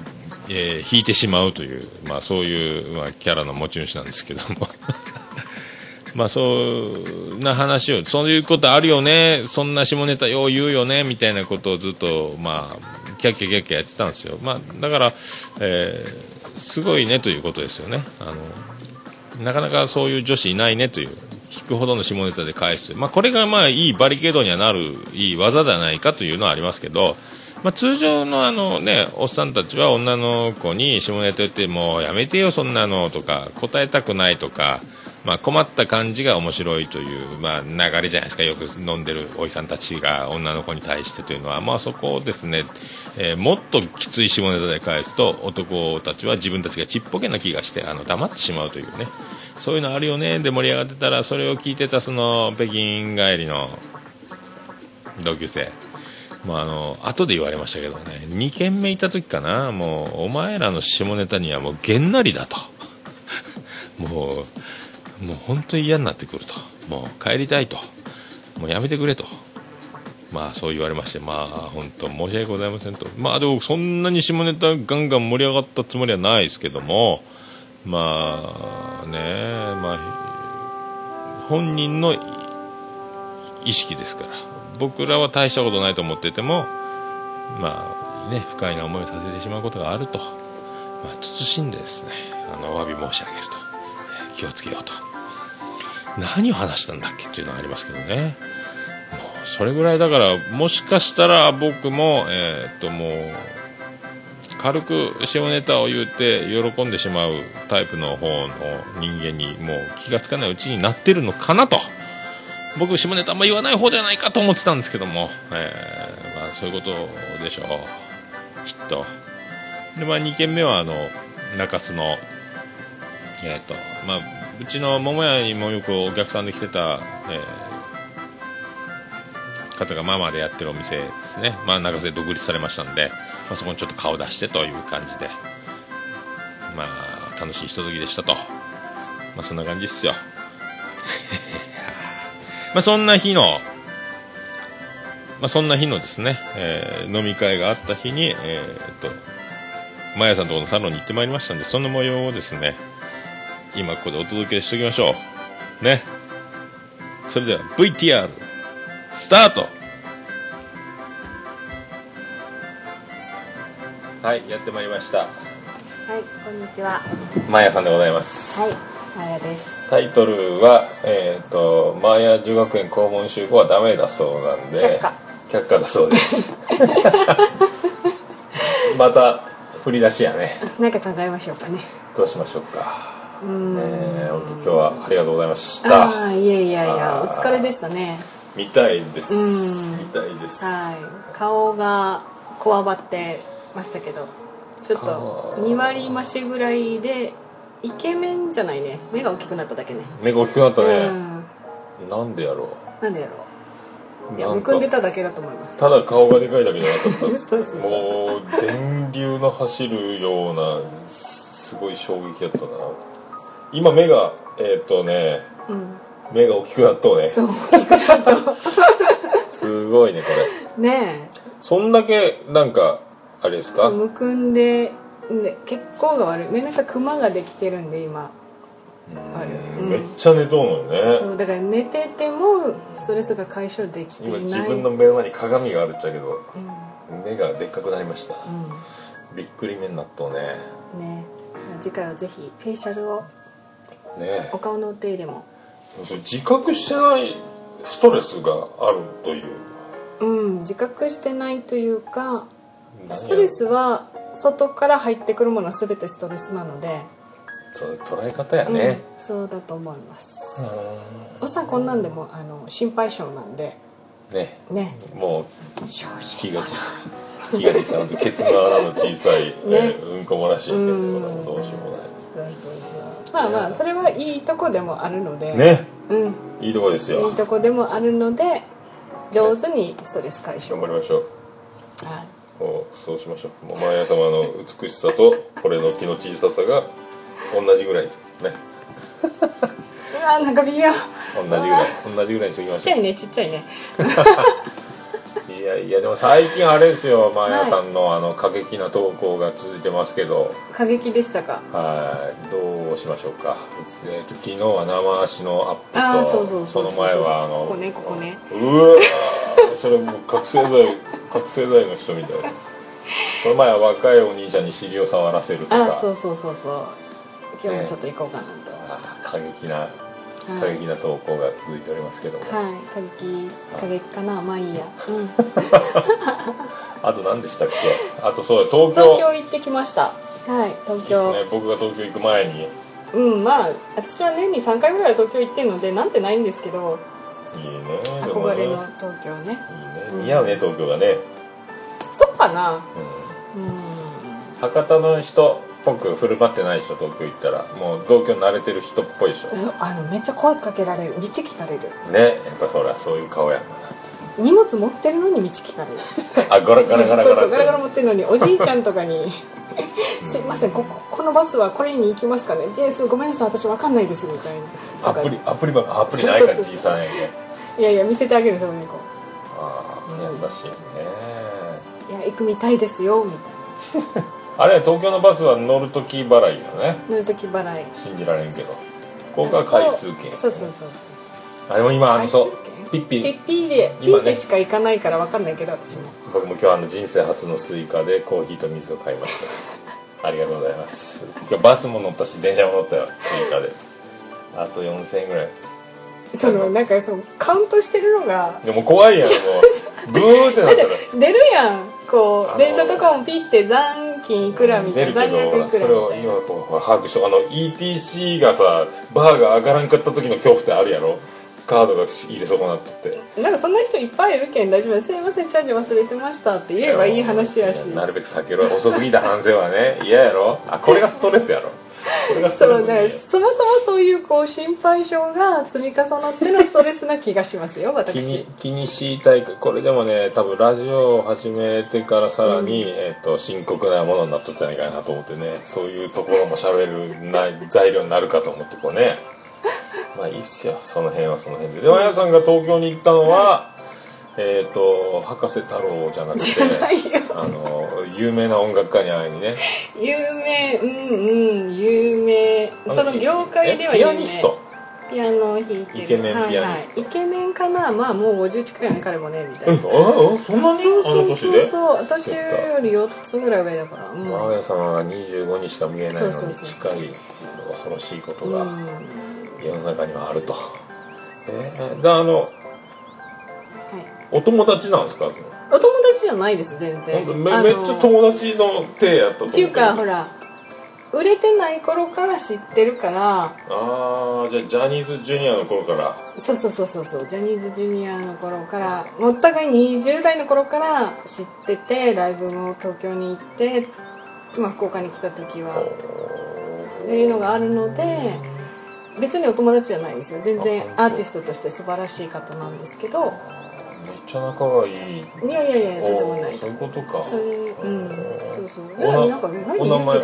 [0.49, 4.69] えー引いてしまうという、まあ、そういう、まあ、キャラの持ち主なんですけども。
[6.17, 9.43] まあそんな話をそういうことあるよね。
[9.47, 15.13] そんな下ネタよう言うよねみたいなことをずっとまあキャッキャキャッキャやってたんですよ、まあ、だから、
[15.61, 18.03] えーすごいねということですよね。
[18.21, 21.11] あのなかなかそういう女子いないねという
[21.53, 27.17] 引くほどの下ネタで返す、まあ、これがまあいいバリケードにはなるいい技ではないかというのはありますけど、
[27.63, 34.81] まあ、通常のあの、ね、おっさんたちは女の子に下ネタ言ってもうやめてよそんなのとか答えたくないとか、
[35.27, 38.45] まあ、困った感じが面白いという、まあ、流れじゃないですか。
[38.45, 42.65] よく飲んでるおじさんたちが女の子に対してというのは、まあ、そこをですね、
[43.19, 49.09] えーもっときつい下ネタで返すと男たちは自分たちがちっぽけな気がしてあの黙ってしまうというね。
[49.57, 50.39] そういうのあるよね。
[50.39, 53.71] で盛り上がってたらそれを聞いてたその北京帰りの
[55.25, 55.73] 同級生。
[56.47, 58.27] まあ、あの後で言われましたけどね。
[58.29, 59.73] 2軒目行った時かな。
[59.73, 62.57] もうお前らの下ネタにはもうげんなりだと。
[63.99, 64.45] もう
[65.21, 66.55] もう本当に嫌になってくると。
[66.89, 67.77] もう帰りたいと。
[68.59, 69.25] もうやめてくれと。
[70.33, 71.19] まあそう言われまして。
[71.19, 73.07] まあ本当申し訳ございませんと。
[73.19, 77.23] まあでもそんなに下ネタガンガン盛り上がったつもりはないですけども。
[77.85, 79.19] まあね。
[79.81, 82.15] まあ本人の
[83.65, 84.31] 意識ですから。
[84.79, 86.67] 僕らは大したことないと思っていても。
[87.61, 90.25] まあね不快な思いをさせてしまうことがあると、ま
[91.11, 92.11] あ、慎んでですね。
[92.53, 93.56] あのお詫び申し上げると。
[94.37, 94.93] 気をつけようと。
[96.19, 98.37] 何を話したんだっけっていうのはありますけどね。
[99.13, 103.33] もうそれぐらいだからもしかしたら僕もえーっともう
[104.59, 107.35] 軽く下ネタを言って喜んでしまう
[107.69, 108.49] タイプの方の
[109.01, 111.79] 人間にもう気がつかないうちになってるのかなと。
[112.79, 117.09] 僕下ネタあんま言わない方じゃないかと思ってたんですけども、えーまあ、そういうこと
[117.43, 118.67] でしょう。
[118.67, 119.07] きっと。
[119.99, 121.09] で、まあ、2軒目はあの
[121.57, 122.19] 中洲の
[123.45, 123.75] えっ、と
[124.07, 124.21] まあ
[124.61, 127.67] うちの桃屋にもよくお客さんで来てた、えー
[129.77, 133.17] 方がママでやってるお店ですね、まあ、中洲で独立されましたんで、ま
[133.53, 135.29] あ、そこにちょっと顔出してという感じで
[136.75, 138.33] まあ楽しいひとときでしたと。
[138.33, 138.39] ま
[139.41, 140.13] あそんな感じですよ。
[142.75, 143.61] まあそんな日の
[145.41, 149.11] まあそんな日のですね、えー飲み会があった日にえーっと
[150.17, 152.75] マヤさんとこのサロンに行ってまいりましたんでその模様をですね
[153.75, 155.15] 今ここでお届けしておきましょ
[155.81, 155.85] う。
[155.85, 156.03] ね。
[157.27, 158.29] それでは VTR
[159.13, 159.67] スタート。
[164.23, 165.19] はいやってまいりました。
[165.19, 165.29] はい
[166.45, 167.03] こんにちは。
[167.49, 168.61] マヤさんでございます。
[168.61, 169.89] はいマヤです。
[169.89, 175.01] タイトルは、えっ、と、マーヤ女学園校門集合はダメだそうなんで、
[175.49, 176.53] 却下だそうです。
[178.99, 179.45] また、
[179.83, 180.51] 振り出しやね。
[180.79, 181.81] なんか考えましょうかね。
[182.17, 183.16] どうしましょうか。
[183.43, 186.25] えー、本当今日はありがとうございましあた。
[186.27, 188.19] あいやいやいやお疲れでしたね。
[188.57, 189.35] 見たいです。
[189.35, 189.99] うん。
[189.99, 190.65] 見たいです。
[190.65, 190.97] はい。
[191.37, 192.23] 顔が
[192.59, 193.41] こわばって
[193.75, 194.27] ましたけど
[194.83, 197.35] ちょっと顔2割増しぐらいで
[197.83, 198.99] イケメンじゃないね。
[199.13, 200.01] 目が大きくなっただけね。
[200.23, 201.09] 目が大きくなったうね。
[201.09, 201.45] ん。
[202.09, 202.69] なんでやろ
[203.03, 203.33] なんでやろ
[204.31, 204.35] う。
[204.35, 204.39] う。
[204.39, 205.79] いやむくんでただけだと思います。
[205.79, 207.91] ただ顔がでかいだけじゃなかった そうそうそう。
[207.91, 212.67] もう電流の走るようなすごい衝撃やったな
[213.73, 215.97] 今目がえっ、とねうん。
[216.33, 217.29] 目が大きくなっとうね。
[217.29, 218.57] そう大きくなった
[219.51, 220.27] すごいねこ
[220.81, 220.89] れ。
[220.91, 223.01] ねそんだけなんか
[223.43, 223.91] あれですか？
[223.91, 224.93] むくんで
[225.31, 228.31] で血行が悪い目の下クマができてるんで今。
[229.37, 229.51] ある。
[229.85, 231.19] めっちゃ寝とうのよね。
[231.19, 234.41] そうだから寝ててもストレスが解消できていない。
[234.41, 236.41] 今自分の目の前に鏡があるっちゃけど
[237.11, 237.23] うん。
[237.25, 238.35] 目がでっかくなりました。
[238.35, 238.39] う
[239.37, 240.41] びっくり目になっとうね。
[240.97, 241.25] んね
[241.81, 243.23] 次回はぜひフェイシャルを
[244.19, 244.51] ね。
[244.53, 245.45] お顔のお手入れも。
[245.99, 247.37] 自覚してない
[247.83, 249.45] ストレスがあるという。
[250.21, 252.47] うん自覚してないというか
[253.11, 257.03] ストレスは外から入ってくるものは全てストレスなので、
[257.71, 260.39] そう捉え方やね、うん、そうだと思います。
[261.41, 263.77] うおさんこんなんでもあの心配性なんで。
[264.33, 264.59] んね。
[264.71, 264.97] ね。
[265.15, 265.47] も
[265.85, 266.63] 正う気が
[267.53, 270.71] 気が小さいケツの穴の小さい、えーうんこ漏らし。
[270.71, 271.23] いってうん。
[271.23, 272.01] こともどうしようもない
[273.37, 275.85] まあまあそれはいいとこでもあるので、ね。
[276.09, 276.35] うん。
[276.63, 277.29] いいとこですよ。
[277.29, 278.63] いいとこでもあるので
[279.31, 280.81] 上手にストレス解消。
[280.81, 282.07] 頑張りましょう。
[282.07, 282.63] はい。
[282.63, 283.67] もうそうしましょう。
[283.67, 284.47] もうマーヤ様の
[284.81, 286.85] 美しさとこれの気の小ささが
[287.53, 288.53] 同じぐらいですね。
[290.19, 290.91] うわなんか微妙。
[291.35, 293.65] 同じぐらい同じぐらいにしときましょちっちゃいねちっちゃいね
[295.67, 300.55] やいやでも最近あれですよマーヤさんのあの過激な投稿が続いてますけど。
[300.73, 301.61] 過激でしたか？
[301.73, 302.51] はい。
[302.51, 303.57] どうしましょうか、
[304.07, 308.39] えーと昨日は生足のアップとそうそうそうの前はあのここねここね。
[308.53, 309.75] うわー。
[309.75, 310.97] それもう覚醒剤
[311.31, 312.37] 覚醒剤の人みたい。
[313.43, 315.97] この前は若いお兄ちゃんに尻を触らせるとか。
[315.97, 316.83] あそうそうそうそう。
[317.63, 318.49] 今日もちょっと行こうかなと、
[318.89, 319.89] あー過激なはい
[320.47, 322.75] 過激な投稿が続いておりますけども、はい。
[322.95, 323.51] 過激。
[323.81, 324.41] 過激かな？
[324.41, 325.29] まあいいや、うん、
[327.03, 327.75] あと何でしたっけ？
[328.23, 329.03] あとそうだ東京。
[329.17, 330.03] 東京行ってきました。
[330.47, 330.77] はい。
[330.85, 331.33] 東です京。
[331.33, 332.69] ね僕が東京行く前に。
[333.15, 336.99] うんまあ私は年に3回ぐらいは東京行ってるのでなんてないんですけど。
[337.53, 339.59] でもね憧れの東京ね。
[340.13, 340.25] いいね。
[340.25, 341.17] 似合うね東京がね、
[342.13, 342.81] そうかな。
[343.57, 343.73] うん、うん。
[344.61, 345.61] 博多の人。
[345.73, 347.63] っぽく振る舞ってない人東京行ったら。
[347.79, 349.49] もう東京慣れてる人っぽいでしょ。
[349.79, 351.15] あのめっちゃ声かけられる。
[351.15, 351.81] 道聞かれる。
[352.13, 353.63] ねやっぱそりゃそういう顔やん
[354.39, 355.99] 荷物持ってるのに道聞かれる。
[356.51, 357.23] あガラガラガラガラ。
[357.23, 359.33] そうそうガラガラ持ってるのにおじいちゃんとかに
[360.29, 364.55] 「すいませんこここのバスはこれに行きますかね?」で「ごめんなさい私わかんないです」みたい
[365.03, 365.11] な。
[365.11, 366.75] アプリアプリばアプリないからそうそうそう。
[366.77, 367.11] 小さいんや
[367.77, 368.99] けいやいや見せてあげるそこにこ
[369.59, 370.73] ああ優しいね。
[372.09, 373.25] う「いや行くみたいですよ」
[373.95, 374.25] みたい
[374.59, 376.97] あれ東京のバスは乗るとき払いよね。
[377.09, 377.85] な乗る時払い。
[377.95, 378.75] 信じられんけど。
[379.33, 380.35] 福岡は回数券。
[380.37, 380.89] そうそうそう
[381.69, 382.53] あでも今あのそう
[382.91, 383.95] ピッピピッピーでね。
[384.01, 386.05] ーでしか行かないからわかんないけど私も。
[386.33, 389.33] 僕も今日あの人生初のスイカでコーヒーと水を買いまし
[390.23, 390.29] た。
[390.29, 391.25] ありがとうございます。
[391.49, 393.09] 今日バスも乗ったし電車も乗ったよ。
[393.21, 393.73] スイカで。
[394.57, 395.75] あと4000円ぐらいです。
[396.37, 396.71] その。
[396.71, 398.61] なんかそのカウントしてるのが。
[398.65, 399.35] でも怖いやんも
[400.09, 400.13] う。
[400.13, 400.89] ブーってなったら。
[401.19, 411.19] 出るやんこう電車とかもピッて残金いくらみたいな出るけどほ残額いくららそれを今こう把握しとくあの ETC がさバーが上がらんかった時の恐怖ってあるやろ。
[411.67, 413.43] カードが入れ損なってて。
[413.43, 415.09] なんかそんな人いっぱいいるけん大丈夫です。
[415.09, 417.87] すいませんチャージ忘れてましたって言えばいい話やし。
[417.87, 418.67] なるべく避けろ。
[418.73, 419.99] 遅すぎた反省はね。
[420.05, 420.61] 嫌やろ。
[420.69, 421.71] あこれがストレスやろ
[422.51, 435.61] そうねそもそもそういうこう心配性が積み重なってのストレスな気がしますよ 気私に気にしたいこれでもね多分ラジオを始めてからさらに、えっと深刻なものになったんじゃないかなと思ってね。
[435.63, 439.17] そういうところも喋るな材料になるかと思ってこうね。
[440.17, 440.79] まあいいっすよ。
[440.83, 441.81] その辺はその辺で。
[441.83, 443.76] でもやさんが東京に行ったのは
[444.39, 446.45] えっ、と博士太郎じゃなくて
[447.35, 449.57] あの有名な音楽家に会いにね。
[449.99, 452.73] 有名うんうん有名。
[452.95, 454.11] その業界では有名。
[454.11, 454.59] アニスト？
[455.09, 456.05] ピアノを弾いてる。
[456.05, 456.53] イケメンピアニスト。
[456.53, 457.93] はいはい、イケメンかな？
[457.93, 459.75] まあもう50近いよね彼もねみたいな。
[459.75, 459.83] あ
[460.39, 460.83] そんなに？
[460.83, 461.97] そうそうそうそう。
[461.97, 464.17] 私より4つぐらい上だからう。
[464.17, 467.09] ん、マーヤ様が25にしか見えないのに近い
[467.69, 468.87] 恐ろしいことがうん。
[469.63, 470.55] 世の中にはあると。
[471.49, 472.66] えー、であのはい
[474.33, 475.27] お友達なんですか？
[475.27, 477.27] お友達じゃないです全然。
[477.43, 480.29] めめっちゃ友達の手やったと思っていうかほら
[481.13, 483.45] 売れてない頃から知ってるから。
[483.45, 486.17] ああじゃあジャニーズジュニアの頃から。
[486.43, 487.27] そうそうそうそうそう。
[487.27, 493.87] ジャニーズジュニアの頃からもうお互い20代の頃から知っててライブも東京に行って、
[494.59, 495.81] まあ、福岡に来た時は。
[495.81, 498.41] っていうのがあるので
[499.21, 500.41] 別にお友達じゃないんですよ。
[500.43, 503.33] 全然あアーティストとして素晴らしい方なんですけど
[504.07, 504.93] めっちゃ仲がいい。
[504.95, 504.97] い
[505.53, 506.57] やいやいやとてもない。
[506.57, 507.23] そういうことか。
[507.23, 508.15] そういううんそ
[508.63, 509.09] うそう。
[509.09, 509.51] おななんかお
[509.85, 510.19] 名前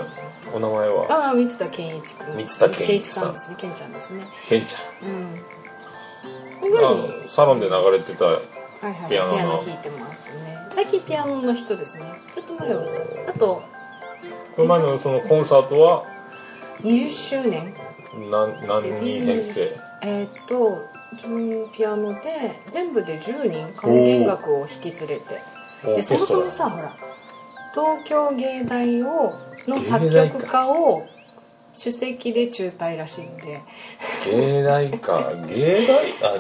[0.54, 1.06] お名前は？
[1.10, 2.46] ああ三田健一君。
[2.46, 3.32] 三田健一さん。
[3.32, 4.24] ですね健ちゃんですね。
[4.48, 5.40] ケンちゃん。
[6.60, 8.40] 外にあのサロンで流れてたは
[8.88, 9.38] いはいピアノの。
[9.56, 10.58] ノ弾いてますね。
[10.70, 12.04] 最近ピアノの人ですね。
[12.34, 12.84] ちょっと前は。
[13.28, 13.62] あと
[14.56, 16.04] これ前のそのコンサートは
[16.82, 17.74] ？20周年。
[18.30, 19.76] 何何人編成？
[20.02, 20.84] えーっと
[21.26, 25.40] うんピアノで全部で10人管弦楽を引き連れて。
[25.84, 26.94] でそもそもさほら
[27.74, 29.34] 東京芸大を
[29.66, 31.06] の作曲家を
[31.76, 33.60] 首席で中退らしいんで。
[34.26, 35.32] 芸大か。
[35.48, 36.12] 芸大？
[36.22, 36.34] あ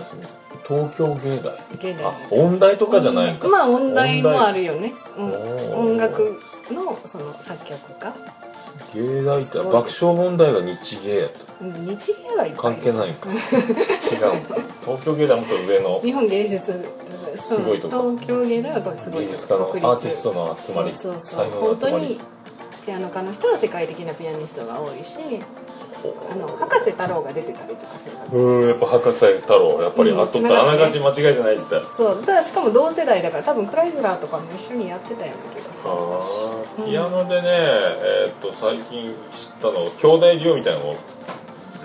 [0.66, 1.58] 東京芸大。
[1.78, 2.04] 芸大。
[2.04, 3.48] あ音大とかじゃないんか。
[3.48, 8.14] まあ音大もあるよね、うん、音楽のその作曲家
[8.94, 13.30] 芸大って爆笑問題が日芸やったうん日芸はいっぱい関係ないんか。
[13.32, 13.38] 違う
[14.84, 16.84] 東京芸大もっと上の日本芸術
[17.36, 18.16] すごいとこ。
[18.16, 19.26] 東京芸大はすごい。
[19.26, 21.44] 芸術家のアーティストの集まりそうそうそう。
[21.44, 22.06] 才能の本当集まり。
[22.06, 22.20] に
[22.84, 25.16] ピアノ家の人は世界的なピアニストが多いし
[26.30, 40.94] あの博士太郎が出てたりとかするからうんやっぱ博士太郎やっぱりうんあっとったあながち間違いじゃないってそうだからしかも同世代だから多分クライズラーとかも一緒にやってたような気がするあーピアノでねえーっと最近知ったの兄弟デュオみたいなの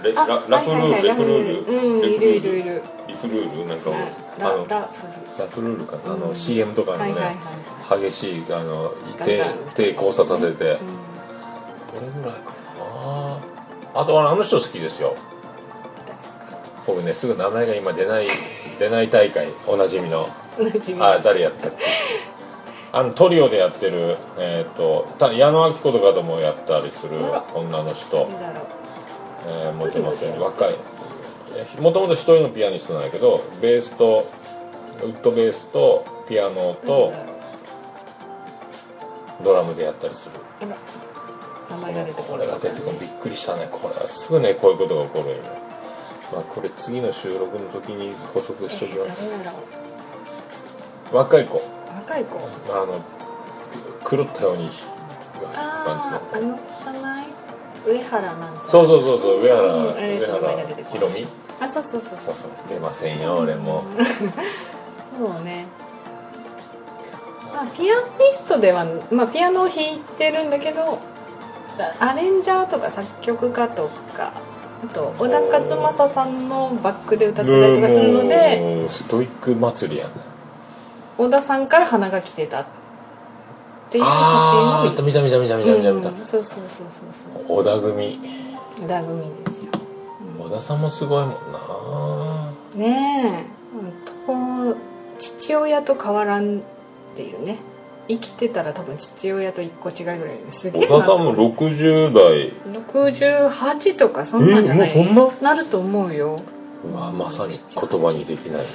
[0.03, 1.03] レラあラフルール。
[1.07, 1.75] レフルール。
[1.75, 2.83] うんいるいるいる。
[3.07, 3.95] リフルールなんかも
[4.37, 5.43] ラあのラフル。
[5.43, 6.13] ラフルールかな。
[6.13, 6.35] あのうん。
[6.35, 8.93] CM とかのねはいはいはい激しいあの
[9.23, 10.51] 手ガンガン手交差させて。
[10.51, 10.55] うん。
[10.55, 10.81] どれ
[12.21, 12.51] ぐらいか
[13.01, 13.56] な
[13.93, 15.15] あとあの人好きですよ。
[16.85, 18.27] 僕ねすぐ名前が今出ない
[18.79, 20.29] 出ない大会おなじみの。
[20.99, 21.83] あ誰やったっけ？
[22.93, 27.19] あのトリオでやってるえっ、とた矢野明子とかともやったりする
[27.53, 28.29] 女の人。
[29.49, 30.39] えー、ません。
[30.39, 30.75] 若い。
[31.79, 34.29] もともと一人のピアニストなんやけどベースと
[35.01, 37.13] ウッドベースとピアノと
[39.43, 40.31] ドラムでやったりする
[41.69, 42.47] 名前が出てここない。
[42.47, 43.67] れが出てくるびっくりしたね。
[43.71, 45.43] これはすぐねこういうことが起こるんよ
[46.33, 49.29] まあこれ次の収録の時に補足しておきます。
[49.31, 49.57] 誰だろ
[51.19, 51.57] 若い子。
[51.57, 51.61] う
[51.95, 52.39] 若い子？
[52.71, 53.01] あの
[54.09, 54.69] 狂ったように
[55.55, 57.27] あああのじゃない？
[57.85, 61.13] 上原なんそうそうそうそう上原、う上原ひろみ。
[61.13, 61.27] ない
[61.61, 62.19] あそうそうそう。
[62.19, 63.83] そうそう出ませんよ俺も。
[65.17, 65.65] そうね。
[67.53, 68.01] まあピアニ
[68.33, 70.99] ストでは、まあ、ピアノを弾いてるんだけど
[71.99, 74.31] アレンジャーとか作曲家とか
[74.83, 75.59] あと小田和
[75.93, 80.11] 正さんのバックで歌ってたりとかするのでストイック祭りやな
[81.17, 82.65] 小田さんから花が来てたっ
[83.89, 87.45] ていう写あ真をー見た見た見た見た見た見た、うんそうそうそうそうそう。
[87.47, 88.19] 小田組。
[88.81, 89.71] 小田組ですよ。
[90.39, 92.51] 小田さんもすごいもんな。
[92.75, 93.57] ねえ。
[95.19, 96.61] 父親と変わらんっ
[97.15, 97.57] ていうね
[98.07, 102.53] 生きてたら多分父親と一個違いぐらいですげえな小田さんも60代。
[102.71, 104.91] 68とかそんなんじゃない。
[104.95, 105.53] えもうそんな？
[105.55, 106.39] ると思うよ。
[106.89, 108.61] うわまさに言葉にできない。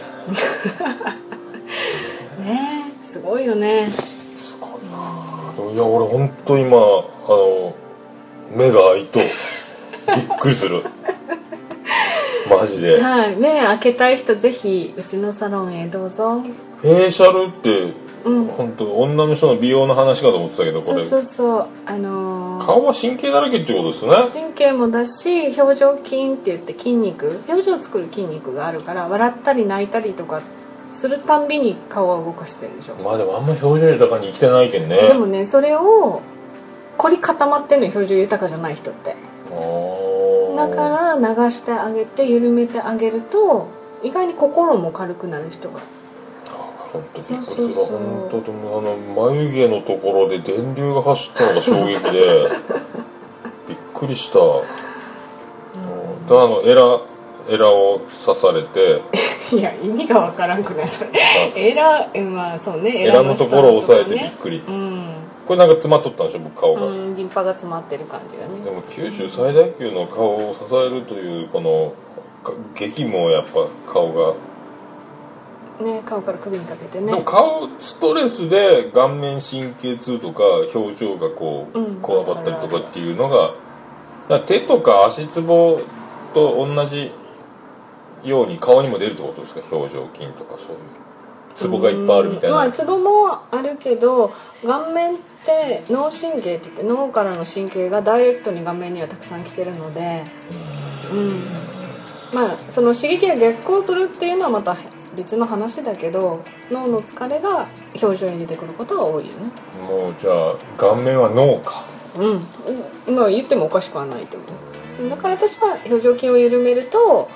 [2.45, 3.89] ねえすごいよね。
[4.37, 5.73] すごいな。
[5.73, 7.75] いや俺本当今あの
[8.51, 9.29] 目が開いと びっ
[10.41, 10.83] くりする。
[12.51, 13.01] マジで。
[13.01, 13.37] はい。
[13.37, 16.43] 目開けたい人ぜひうちのサロンへどうぞ。
[16.83, 17.93] フェイシャルって
[18.25, 18.47] うん。
[18.47, 21.05] 本当女の人の美容の話かと思ってたけどこれ。
[21.05, 24.13] そうそうそうあのー顔は神経だらけってことですね。
[24.33, 30.43] 神経もだし表情筋って言って筋肉表情を作る筋肉があるから笑ったり泣いたりとか
[30.93, 32.95] するたんびに顔は動かしてるんでしょ。
[32.97, 34.97] まあでもあんま表情豊かに生きてないけんね。
[35.09, 36.23] でもねそれを
[36.99, 39.17] 凝り固まってるのよ表情豊かじゃない人って。
[39.51, 40.57] あー。
[40.57, 43.67] だから流してあげて緩めてあげると
[44.03, 45.81] 意外に心も軽くなる人が
[46.93, 47.69] 本当びっくりする。
[47.75, 48.97] 本当でもあの
[49.31, 52.49] 眉毛のところで電流が走ったのが衝撃で
[53.69, 56.27] びっくりした、うん。
[56.27, 57.01] であのエラ
[57.49, 59.01] エラを刺されて。
[59.57, 61.11] いや意味がわからんくないそれ。
[61.55, 65.05] エラまあそうねエラのところを押さえてびっねくり、うん。
[65.47, 68.65] これなんか詰まっとったんでしょ僕顔が、うんリンパが詰まってる感じがね。
[68.65, 71.93] でも九州最大級の顔を支えるというこの
[72.43, 74.35] か激務をやっぱ顔が
[75.81, 80.43] ね顔から首にかけてでねも顔ストレスで顔面神経痛とか
[80.75, 81.97] 表情がこううん。
[81.97, 85.81] こわばったりとかっていうのが手とか足つぼ
[86.35, 87.11] と同じ
[88.25, 89.77] ように顔にも出るってことですか？
[89.77, 90.79] 表情筋とかそういう。
[91.55, 94.33] ツボがいっぱいあるみたいな、まあツボもあるけど
[94.65, 100.25] 顔面って脳神経って言って脳からの神経がダイレクトに顔面にはたくさん来てるので
[101.13, 101.43] うん。
[102.33, 104.75] まあその刺激が逆行するっていうのはまた
[105.17, 107.69] 別の話だけど脳の疲れが
[108.01, 109.51] 表情に出てくることが多いよね。
[109.87, 111.85] もうじゃあ顔面は脳か。
[112.19, 112.35] う
[113.11, 113.15] ん。
[113.15, 117.29] まあ言ってもおかしくはないと思いますだから私は表情筋を緩めると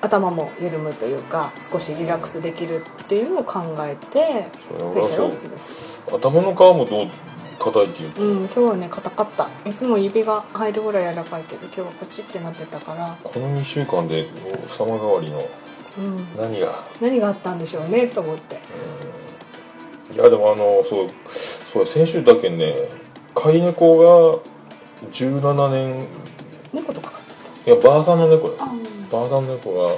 [0.00, 7.08] 頭も緩むというか少しリラックスできるっていうのを考えてフェイシャルをすすめす頭の皮もどう
[7.58, 9.48] 硬いっていううん今日はね硬かった。
[9.68, 14.28] いつも指が入るぐらい柔らかいけど今日はポチってなってたから、この2週間で
[14.64, 15.42] 王様代わりの
[15.98, 16.84] うん、何が？
[17.00, 18.60] 何があったんでしょうねと思って。
[20.14, 22.74] いやでもあのそうそう先週だけね
[23.34, 24.40] 飼い猫が
[25.10, 26.06] 17年。
[26.72, 27.20] 猫とか飼っ
[27.64, 28.56] ていやばあさんの猫よ。
[29.10, 29.96] ばあさんの猫が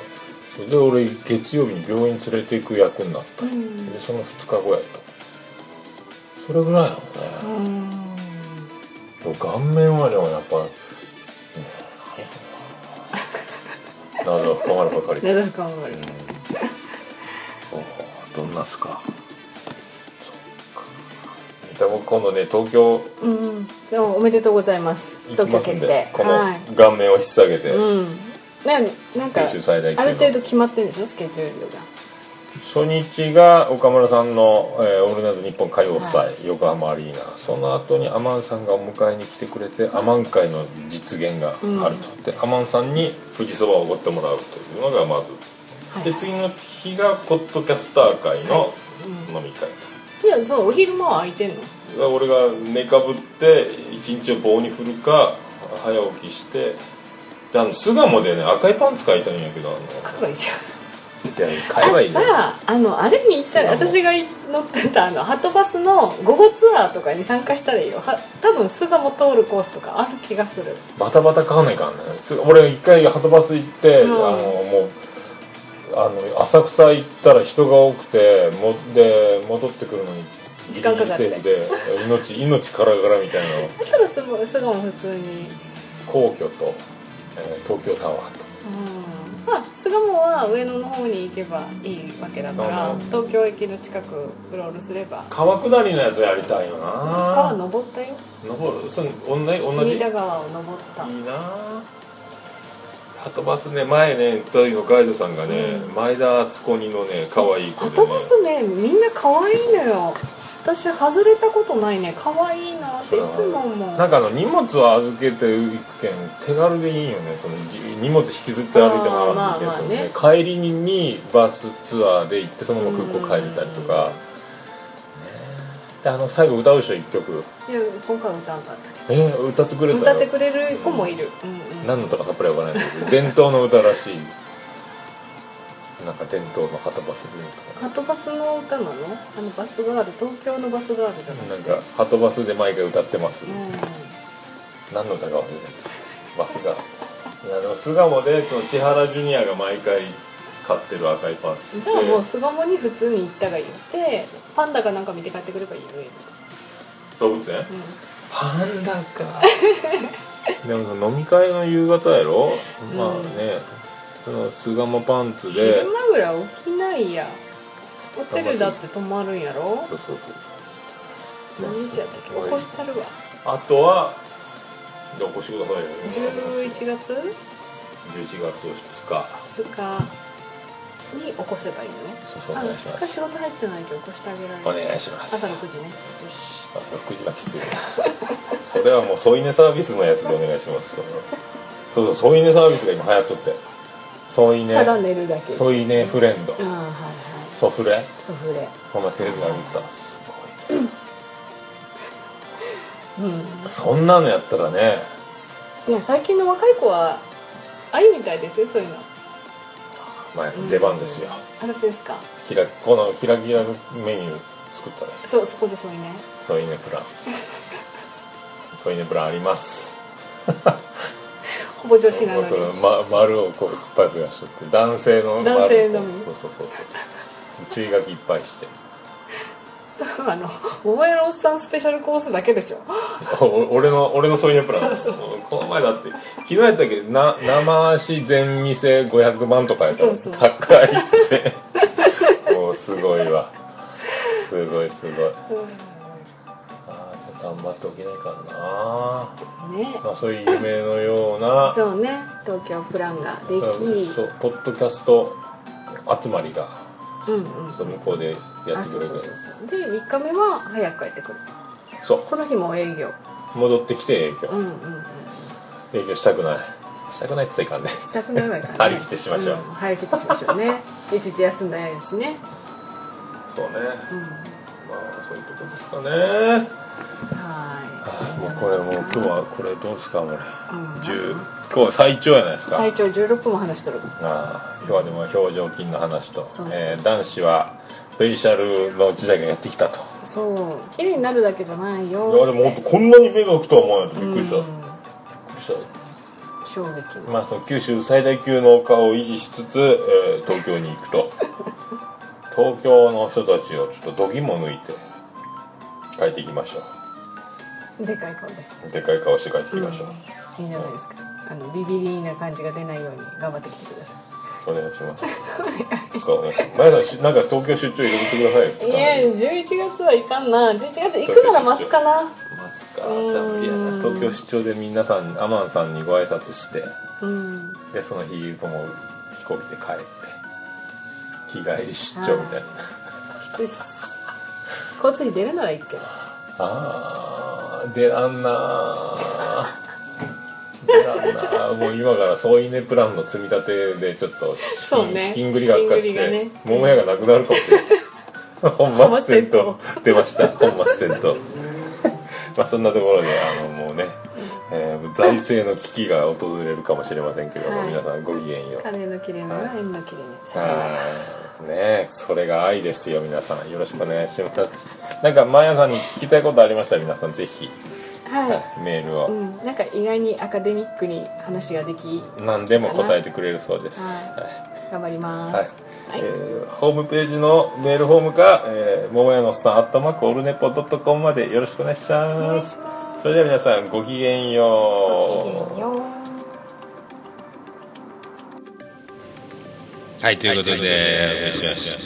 [0.68, 3.44] で俺月曜日に病院連れて行く役になった。
[3.44, 3.92] うん。
[3.92, 4.98] でその2日後やった。
[6.46, 7.78] それぐらいやもんね。
[9.24, 9.34] うん。
[9.34, 10.66] 顔面はでもやっぱ、
[14.36, 15.94] 謎が深まるばかり謎深まる
[17.72, 19.02] おどんなんすか？
[20.20, 20.34] そっ
[20.74, 20.84] か。
[21.78, 23.02] でも今度ね東京。
[23.22, 25.30] うんでもおめでとうございます。
[25.30, 26.60] 東京決定このはい。
[26.76, 28.08] 顔面を引っ提げて、うん。
[28.64, 30.02] ねなんか九州最大級の。
[30.02, 31.06] ある程度決まってるんでしょ？
[31.06, 31.78] スケジュールが
[32.56, 37.36] 初日が岡村さんの「えーオールナイトニッポン歌謡祭」横浜アリーナ。
[37.36, 41.50] その後にアマンさんがお迎えに来てくれてアマン会の実現が
[41.84, 45.32] あると、でアマンさんに富士そばをおごってもらうというのがまず。
[45.92, 46.04] はい。
[46.04, 48.74] で次の日がポッドキャスター会の
[49.32, 49.68] 飲み会
[50.20, 52.10] と、いやそのお昼間は空いてんの？
[52.10, 55.36] 俺が寝かぶって一日を棒に振るか
[55.84, 56.74] 早起きして
[57.52, 59.78] であの巣鴨でね赤いパンツ買いたいんやけどあの。
[60.02, 60.56] かわいいじゃん
[61.68, 64.12] 買えばいいじゃんさああのあれに行ったら私が
[64.50, 68.00] 乗ってたあのハトバスの午後ツアーとかに参加したらいいよ。
[68.00, 70.76] は多分巣鴨通るコースとかある気がする。
[70.98, 72.02] バタバタ買わないかんね。
[72.20, 74.12] す俺一回ハトバス行って、うん。
[74.12, 74.90] あのもう
[75.94, 80.24] あの浅草行ったら人が多くてもで戻ってくるのに
[80.70, 81.40] 時間かかって。
[82.06, 83.62] 命命からがらみたいなの。
[83.62, 85.50] だったら巣鴨巣鴨普通に。
[86.06, 86.74] 皇居と、
[87.36, 88.44] えー東京タワーと。
[89.12, 89.17] うん
[89.48, 93.00] まあ巣鴨は上野の方に行けばいいわけだからうん。
[93.06, 95.24] 東京駅の近くうろうろすれば。
[95.30, 96.84] 川下りのやつやりたいよな。
[96.86, 98.08] 私川登ったよ。
[98.46, 98.90] 登る？
[98.90, 99.90] その同じ同じ？
[99.92, 101.06] 隅田川を登った。
[101.06, 101.32] いいな。
[103.18, 105.94] ハトバスね前ね時のガイドさんがね、うん。
[105.94, 107.96] 前田敦子にのね可愛い子ハでね。
[107.96, 110.14] トバスねみんな可愛いのよ
[110.74, 112.14] 私外れたことないね。
[112.16, 113.00] 可愛いな。
[113.00, 113.96] っていつも思う。
[113.96, 116.10] なんかあの荷物を預けていくけん
[116.42, 117.36] 手軽でいいよね。
[117.40, 120.10] そのじ荷物引きずって歩いてもらうんだけど、あーまあまあね。
[120.14, 124.12] 帰りにバスツアーで行ってそのまま空港帰れたりとか、ね。
[126.04, 127.44] であの最後歌うでしょ1曲。
[127.68, 132.84] いや今回歌うんだったえー歌ってくれた歌よってくれる子もいる、うんうん、何の歌かさっぱりわからない。
[132.84, 134.18] けど伝統の歌らしい
[136.04, 137.42] なんか伝統のハトバス文
[137.80, 138.90] 化ハトバスの歌なの？
[138.92, 143.48] あのバスガール東京のバスガールじゃなくてなんかハトバスで毎回歌ってます、う
[144.94, 146.38] 何の歌か忘れてた。
[146.38, 150.02] バスがいやでも巣鴨でその千原ジュニアが毎回
[150.66, 155.88] 買ってる赤いパンツん、じゃあもう巣鴨に普通に行ったがいいでパンダかなんか見て帰ってくればいいよ、
[157.18, 157.58] 動物園？
[157.60, 157.64] う
[158.30, 159.42] パンダか。
[160.66, 162.58] でも飲み会の夕方やろ、
[162.94, 163.58] まあね
[164.28, 165.60] その巣鴨パンツん、で。
[165.60, 167.26] 昼間ぐらい起きないや。
[168.14, 169.86] ホテルだって泊まるんやろ？
[169.88, 170.32] そうそうそ
[171.62, 172.28] う何日やったっけ？
[172.28, 173.06] 起こしたるわ。
[173.46, 174.12] あとは
[175.18, 175.80] で起こしてくださいよ
[176.68, 176.68] 11
[176.98, 177.12] 月
[178.12, 179.14] 11月2日。
[179.62, 179.64] 2
[179.98, 180.04] 日。
[181.14, 181.94] に起こせばいいの？
[182.22, 184.68] そうそうおあ願いしま2日仕す事入ってないけど起こしてあげられる。
[184.68, 185.36] お願いします。
[185.36, 185.84] 朝6時ね。
[185.84, 185.90] よ
[186.28, 186.66] し。
[186.74, 187.64] あ6時はきついな
[188.60, 190.96] それはもう添い寝サービスのやつでお願いします。
[190.96, 193.67] そうそう添い寝サービスが今流行っとって
[194.28, 194.74] 添い寝。
[194.74, 195.52] ただ寝るだけ。
[195.52, 196.54] 添い寝フレンド。
[196.54, 196.92] ああはいはい。
[197.56, 198.04] ソフレ？
[198.22, 198.68] ソフレ。
[198.92, 199.80] こんなテレビで見た？
[199.88, 200.18] す
[200.68, 200.78] ごい。
[203.20, 203.70] うん。
[203.70, 205.02] そんなのやったらね。
[205.88, 207.18] いや最近の若い子は
[207.92, 208.96] ありみたいですよそういうの。
[210.36, 211.30] まあ出番ですよ。
[211.60, 212.16] 私ですか？
[212.46, 213.62] キラこのキラキラ
[214.04, 214.38] メニュー
[214.74, 216.12] 作ったらそうそこでそういうね
[216.46, 217.02] 添い寝プラン。
[218.84, 219.98] 添い寝プランあります
[221.78, 226.24] ほぼ女子なのにその、ま、丸をこういっぱい増やしとって男性の丸男性のみ。
[226.24, 226.68] そうそうそうそう。
[227.70, 228.66] 注意書きいっぱいして。
[229.98, 230.48] そうあの
[230.84, 232.78] 桃屋のおっさんスペシャルコースだけでしょ。
[233.44, 234.82] お俺の俺の添い寝プラン。
[234.82, 235.14] そうそう。
[235.50, 237.02] この前だって昨日やったっけ？
[237.02, 240.40] な生足全店500万とかやったらそうそう。
[240.40, 240.88] 高いっ
[241.28, 241.54] て。
[242.54, 243.50] もうすごいわ。
[244.48, 245.26] すごいすごい。
[245.26, 245.97] ああじゃあ
[247.42, 250.00] 頑張っておきないかんな、ね。
[250.02, 252.20] まあ、そういう夢のようなそうね。
[252.44, 254.06] 東京プランができ。
[254.08, 255.32] そうポッドキャスト
[256.22, 256.68] 集まりが
[257.28, 257.92] うんうん。
[257.92, 258.30] 向こうで
[258.66, 259.12] やあってくれる
[259.70, 261.38] で3日目は早く帰ってくる。
[262.04, 262.22] そう。
[262.28, 263.10] その日も営業。
[263.54, 264.48] 戻ってきて営業。
[264.50, 265.04] うんうんうん。
[265.92, 266.58] 営業したくない。
[267.10, 267.88] したくないっていかんね。
[267.88, 269.56] したくないわよね張り切ってしましょう。
[269.56, 270.82] ん張り切ってしましょうね。
[271.14, 272.38] 一日休んだやしね。
[273.54, 273.70] そうね。
[273.74, 274.20] うん。
[274.20, 276.87] まあそういうとこですかね
[277.34, 277.78] は
[278.40, 280.40] もうこれもう今日はこれどうですかもうい、うん、
[281.02, 281.32] 10
[281.68, 282.76] 今日は最長やないですか。
[282.78, 284.00] 最長16分も話しとる。
[284.22, 286.48] ああ今日はでも表情筋の話と。
[286.72, 287.78] えー男子は
[288.16, 290.00] フェイシャルの時代がやってきたと。
[290.24, 290.96] そう。
[290.96, 292.34] 綺麗になるだけじゃないよ。
[292.34, 294.80] いやでも本当こんなに目が開くとは思わないとびっくりした、びっうん
[295.52, 295.74] くりした。
[296.66, 297.32] 衝撃の。
[297.32, 301.30] まあ、その九州最大級の顔を維持しつつ、えー東京に行くと。
[302.56, 304.92] 東京の人たちをちょっと度肝抜いて
[306.18, 308.54] 帰っていきましょでかい顔で。
[308.88, 310.08] うでかい顔して帰っていきましょう、
[310.62, 311.14] いいんじゃないですか。
[311.50, 314.14] あのビビリな感じが出ないように頑張ってきてくださ
[314.66, 315.24] お願いします。
[316.20, 318.72] そうね前田さんなんか東京出張入れてください。
[318.72, 320.72] 2日いいや目11月はいかんな。
[320.72, 322.22] 11月行くなら待つかな。
[322.22, 322.32] 待
[322.76, 323.02] つか。
[323.02, 326.84] じゃあいや東京出張で皆さんアマンさんにご挨拶して。
[327.22, 327.72] うん。
[327.94, 328.90] でその日もう
[329.38, 330.04] 飛行機で帰って。
[331.48, 332.66] 日帰り出張みたいな
[335.02, 336.02] 交通費出るならいいけど。
[336.58, 339.66] あー出らんなー。
[340.86, 341.76] 出らんなー。
[341.76, 345.20] もう今から添い寝プランの積み立てでちょっと資金,、そうね。
[345.20, 346.50] 資金繰りが悪化し資金繰りて、がね。
[346.64, 347.86] 桃屋がなくなるかもしれない。
[348.60, 349.76] 本末転倒。
[350.02, 350.48] 出ました。
[350.48, 351.34] 本末転倒。
[352.56, 354.06] まあそんなところであのもうね
[354.72, 357.88] えー財政の危機が訪れるかもしれませんけども、はい。
[357.88, 358.82] 皆さんごきげんよう。
[358.82, 360.28] 金の切れ目は縁の切れ目。
[360.44, 363.70] さはいねそれが愛ですよ皆さん。
[363.70, 364.70] よろしくお願いします。
[365.22, 366.96] なんかマヤさんに聞きたいことありました？
[366.96, 367.68] ら皆さんぜひ、
[368.30, 374.92] はい、はい、メールを、うん、なんか意外にアカデミックに話ができ何でも答えてくれるそうです、ははい。
[374.92, 375.54] 頑張ります。
[375.54, 375.64] はい。
[375.64, 376.20] はい。
[376.22, 382.76] えーホームページのメールフォームか、えー、桃屋のさんアットマークオルネポドットコムまでよろしくお願いします。
[382.76, 383.22] ます。
[383.22, 386.17] それでは皆さんごきげんよう
[390.20, 391.96] はい、ということで、お送りしまし。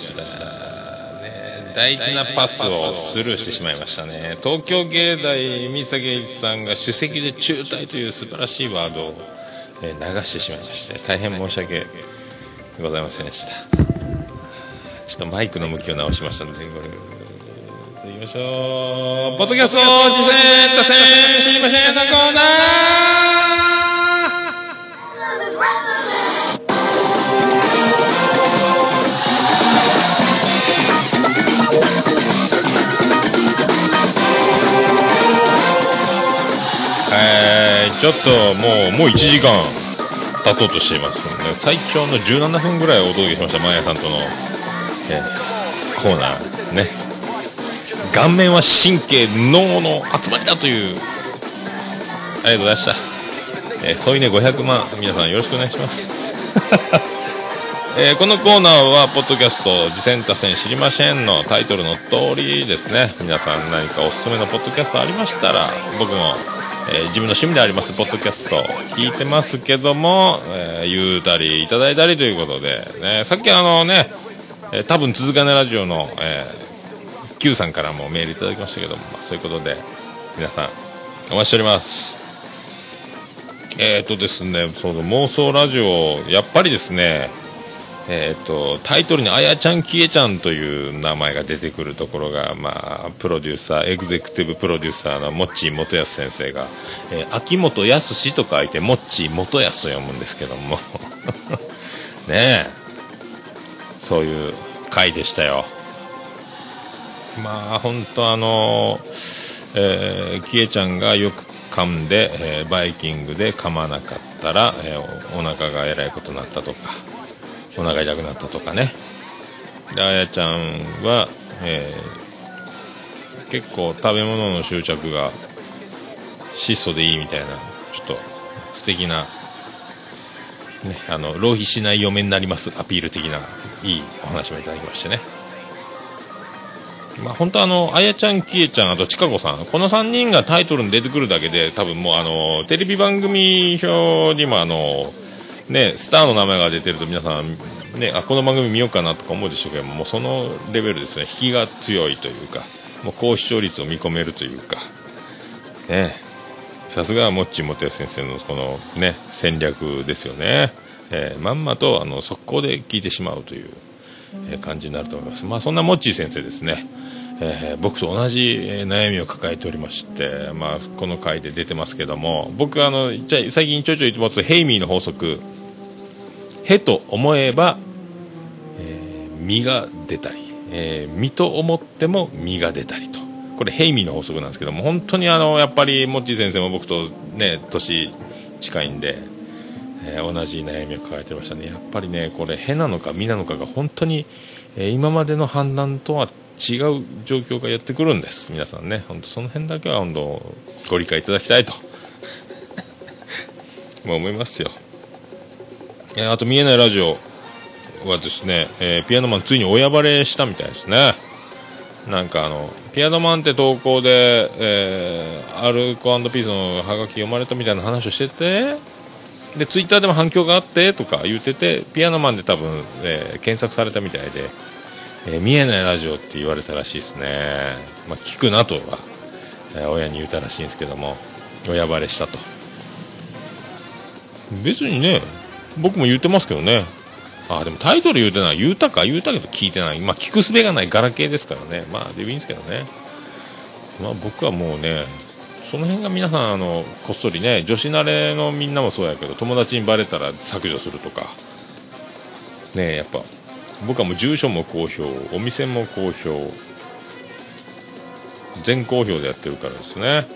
[1.75, 4.37] 大事なパスをスルーしてしまいましたね。
[4.43, 9.15] 東京芸大三坂芸一さんが首席で中退という素晴らしいワードを
[9.81, 9.89] 流
[10.23, 11.87] してしまいまして、大変申し訳
[12.81, 13.53] ございませんでした。
[15.07, 16.73] ちょっとマイクの向きを直しましたので、こ
[18.05, 19.39] れ、行きましょう。
[19.39, 19.79] ポッドキャスト、
[20.15, 23.22] 次戦、打線、知りません、コーナー
[38.03, 39.47] ちょっともうもう1時間
[40.43, 44.17] 経とうとしていますので最長の17分ぐらいお届けしましたマーヤさんとの、
[45.09, 45.23] え
[46.03, 46.87] コーナーね。
[48.13, 52.93] 顔面は神経脳の集まりだというありがとうございました、
[53.87, 56.11] えー、添い寝500万皆さんよろしくお願いします。
[57.99, 63.15] えーこのコーナーは、ポッドキャスト、次戦多戦知りませんのタイトルの通りですね。
[63.21, 66.35] 皆さん何かおすすめのポッドキャストありましたら、僕も、
[66.91, 68.57] えー自分の趣味であります、ポッドキャスト、
[68.97, 74.11] 聞いてますけども、えー言うたり、いただいたりということで、ね、さっきあのね、
[74.73, 76.63] えー多分続かないラジオの、えー
[77.39, 79.77] Q さんからもメールいただきましたけども、まあそういうことで、
[80.37, 80.69] 皆さん、
[81.33, 82.21] お待ちしております。
[83.79, 87.31] えっ、とですね、そう妄想ラジオ、やっぱりですね、
[88.09, 96.67] えー、とタイトルに「あやちゃんきえちゃん」という名前が出てくるところが、まあ、プロデューサーエグゼクティブプロデューサーのモッチー元康先生が、
[97.13, 100.79] えー秋元康と書いてモッチー元康と読むんですけども。
[102.29, 102.67] ねえ。
[103.99, 104.53] そういう
[104.91, 105.65] 回でしたよ。
[107.43, 109.01] まあ本当あの
[109.75, 116.91] えー、キエちゃんがよく噛んで、えーバイキングで噛まなかったら、えーお腹がえらいことになったとか。
[117.77, 118.93] お腹痛くなったとかね。
[119.95, 120.51] であやちゃん
[121.05, 121.29] は、
[121.63, 122.23] えー
[123.53, 125.31] 結構食べ物の執着が
[126.55, 127.47] 質素でいいみたいな
[127.93, 128.17] ちょっと
[128.73, 129.25] 素敵な、
[130.85, 133.41] ね、あの浪費しない嫁になりますアピール的な
[133.83, 135.21] いいお話もいただきましてね。
[137.23, 145.13] まあ、本当あの、あやちゃん、きえちゃん、あとちかこさん、この3人がタイトルに出てくるだけで、多分もうあの、テレビ番組表にもあの、
[145.73, 147.57] ね、スターの名前が出てると皆さん、
[147.99, 152.61] ね、あ、この番組見ようかなとか思うでしょうけども、うそのレベルですね、引きが強いというか、
[153.03, 154.77] もう高視聴率を見込めるというか、
[155.89, 156.15] ね、
[156.89, 160.71] さすがもっちもて先生のこのね、戦略ですよね。
[161.11, 163.71] えーまんまとあの速攻で聞いてしまうという、
[164.51, 165.45] えー感じになると思います。
[165.47, 166.87] まあそんなモッチー先生ですね。
[167.41, 175.41] えー僕と同じ、悩みを抱えておりまして、まあ、この回で出てますけども僕あのじゃ最近ちょいちょい言ってますヘイミーの法則
[176.65, 177.79] 「へ」と思えば、
[178.81, 180.37] えー実が出たり、
[180.71, 183.21] えー実と思っても実が出たりと。
[183.59, 187.07] これヘイミの法則なんですけども本当にあのやっぱりモッチー先生も僕と
[187.37, 188.11] ね年
[188.61, 189.19] 近いんで、
[190.07, 191.67] えー同じ悩みを抱えてましたね。
[191.67, 194.27] やっぱりねこれ「へ」なのか「実」なのかが本当に、
[194.77, 198.53] えー今までの判断とは違う状況がやってくるんです。
[198.53, 200.43] 皆さんね本当その辺だけは本当
[200.91, 201.73] ご理解いただきたいと。
[204.07, 204.71] まあ思いますよ。
[206.17, 207.17] えーあと見えないラジオ
[208.09, 211.15] はですね、えーピアノマンついに親バレしたみたいですね。
[212.09, 218.77] なんかあのピアノマンって投稿で、えーアルコピースのハガキ読まれたみたいな話をしてて
[219.57, 224.51] でツイッターでも反響があってとか言っててピアノマンで多分、えー検索されたみたいで、
[225.29, 227.29] えー見えないラジオって言われたらしいですね、
[228.09, 228.81] まあ、聞くなとは、
[229.77, 231.17] えー親に言ったらしいんですけども
[231.69, 232.39] 親バレしたと。
[234.65, 235.23] 別にね
[235.79, 236.85] 僕も言ってますけどね。
[237.49, 238.59] あでもタイトル言うてない。
[238.59, 239.05] 言うたか？
[239.05, 240.01] 言うたけど聞いてない。
[240.01, 241.85] まあ聞くすべがないガラケーですからね。
[241.93, 242.85] まあでもいいんですけどね。
[244.03, 245.05] まあ僕はもうね
[245.65, 251.27] その辺が皆さんあのこっそりね女子慣れのみんなもそうやけど友達にバレたら削除するとか。
[252.75, 253.21] ねやっぱ
[253.87, 255.03] 僕はもう住所も公表
[255.35, 256.31] お店も公表
[258.63, 260.27] 全公表でやってるからですね、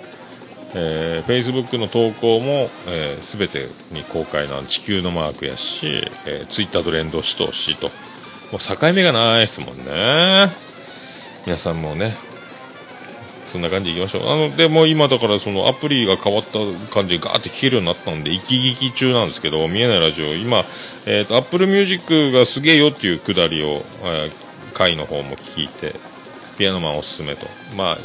[0.79, 7.87] えー、Facebook の投稿も、えー、全てに公開な地球のマークやし、えー、Twitter と連動しとしと。
[8.53, 10.49] もう境目がないですもんね。
[11.47, 12.14] 皆さんもね。
[13.47, 14.29] そんな感じでいきましょう。
[14.29, 16.59] あのでも今だからそのアプリが変わった
[16.93, 20.35] 感じでガーって聴けるようになったんで息聞き中なんですけど見えないラジオ。
[20.35, 20.64] 今、
[21.07, 25.95] えーと、Apple Music がすげえよっていうくだりを、えー、回の方も聞いて
[26.59, 27.47] ピアノマンおすすめと。
[27.77, 27.99] まあ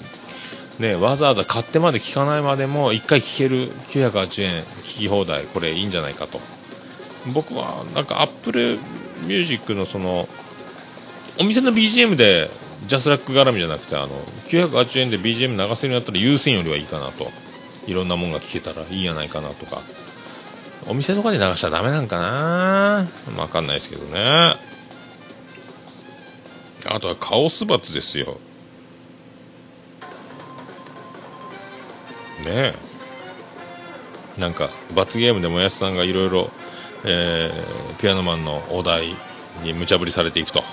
[0.79, 6.39] ね、わざわざ買ってまで聞かないまでも1回聴ける980円聞き放題これいいんじゃないかと。
[7.33, 8.79] 僕はなんか Apple
[9.27, 10.27] Music のその
[11.39, 12.49] お店の BGM で
[12.87, 14.09] ジャスラック絡みじゃなくてあの
[14.47, 17.29] 980円で BGM 流せるんだったら優先よりはいいかなと。
[17.87, 19.81] いろんなもんが聴けたらいいんやないかなとか。
[20.87, 23.07] お店とかで流しちゃダメなんかな？
[23.35, 24.55] 分かんないですけどね。
[26.87, 28.39] あとはカオスバツですよ。
[32.41, 32.73] ね。
[34.37, 36.49] なんか罰ゲームでもやすさんがいろいろ
[37.99, 39.15] ピアノマンのお題
[39.63, 40.63] に無茶ぶりされていくと。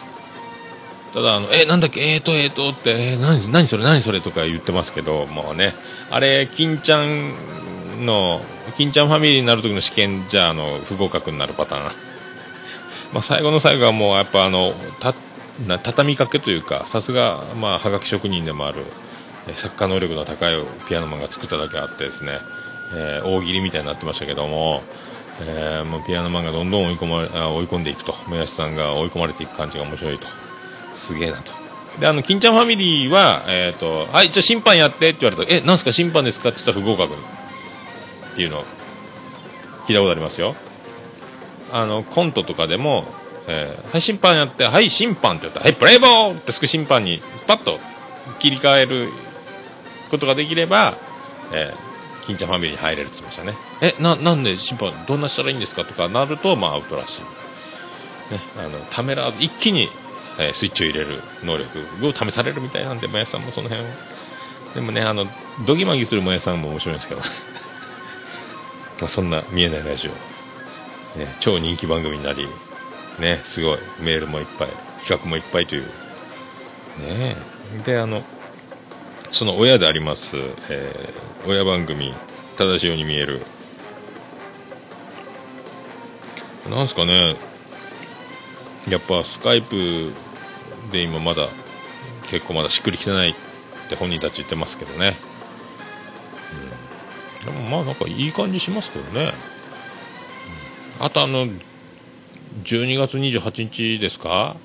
[1.13, 4.21] ただあの、え、なんだっけ、えーと、えーとって、えー、何、何それ、何それ？
[4.21, 5.75] とか言ってますけど、もうね、
[6.11, 8.43] あれ、金ちゃんの、
[8.77, 11.83] 金ちゃんファミリーになる時の試験じゃ、あの、不合格になるパターン。
[13.15, 15.15] まあ、最後の最後はもう、やっぱあの、た、
[15.67, 18.85] な畳みかけというか、さすが、まあ、はがき職人でもある、
[19.55, 20.55] 作家能力の高い
[20.89, 22.39] ピアノマンが作っただけあってですね、
[22.95, 24.83] えー、大喜利みたいになってましたけども、
[25.43, 30.27] えー、もうピアノマンがどんどん追い込まれ追い込んでいくと、もやしさんが追い込まれていく感じが面白いと。
[30.95, 31.53] すげえなと。
[32.01, 35.93] で、あの、金ちゃんファミリーは、えっ、ー、と、はい、じゃあ審判やってって言われたら、え、なんすか？
[35.93, 36.51] 審判ですか？
[36.51, 38.65] って言ったら不合格っていうの
[39.87, 40.55] 聞いたことありますよ。
[41.73, 43.05] あの、コントとかでも、
[43.47, 47.79] えー、はい、審判やって、はい、審判って言ったら、はい、プレイボーってすぐ審判にパッと
[48.39, 49.09] 切り替える
[50.09, 50.97] ことができれば、
[51.53, 53.55] えー、金ちゃんファミリーに入れるって言いましたね。
[53.81, 57.23] え、な、なんで審判どんなしたらいいんですかとかなると、まあアウトらしい。
[58.33, 59.89] ね、あの、ためらわず一気に
[60.39, 63.91] えー、スイッチを入れる能力を試されるみたいなんで、もやさんもその辺を。
[64.75, 65.27] でもね、あの、
[65.67, 67.21] ドギマギするもやさんも面白いんですけど、
[69.01, 72.49] まあそんな見えないラジオ、ね、超人気番組になり、
[73.19, 74.69] ね、すごい、メールもいっぱい、
[75.01, 75.83] 企画もいっぱいという。
[77.01, 77.37] ね
[77.85, 78.23] で、あの、
[79.31, 80.37] その親であります、
[80.71, 82.15] えー、親番組、
[82.57, 83.41] 正しいように見える。
[86.71, 87.37] なんすかね、
[88.91, 90.13] やっぱスカイプ
[90.91, 91.49] で今まだ
[92.29, 93.35] 結構まだしっくりきてないっ
[93.89, 95.17] て本人たち言ってますけどね、
[97.47, 99.33] うん、でもまあなんかいい感じしますけどね、
[101.01, 101.47] うん、あとあの
[102.65, 104.57] 12月28日ですか、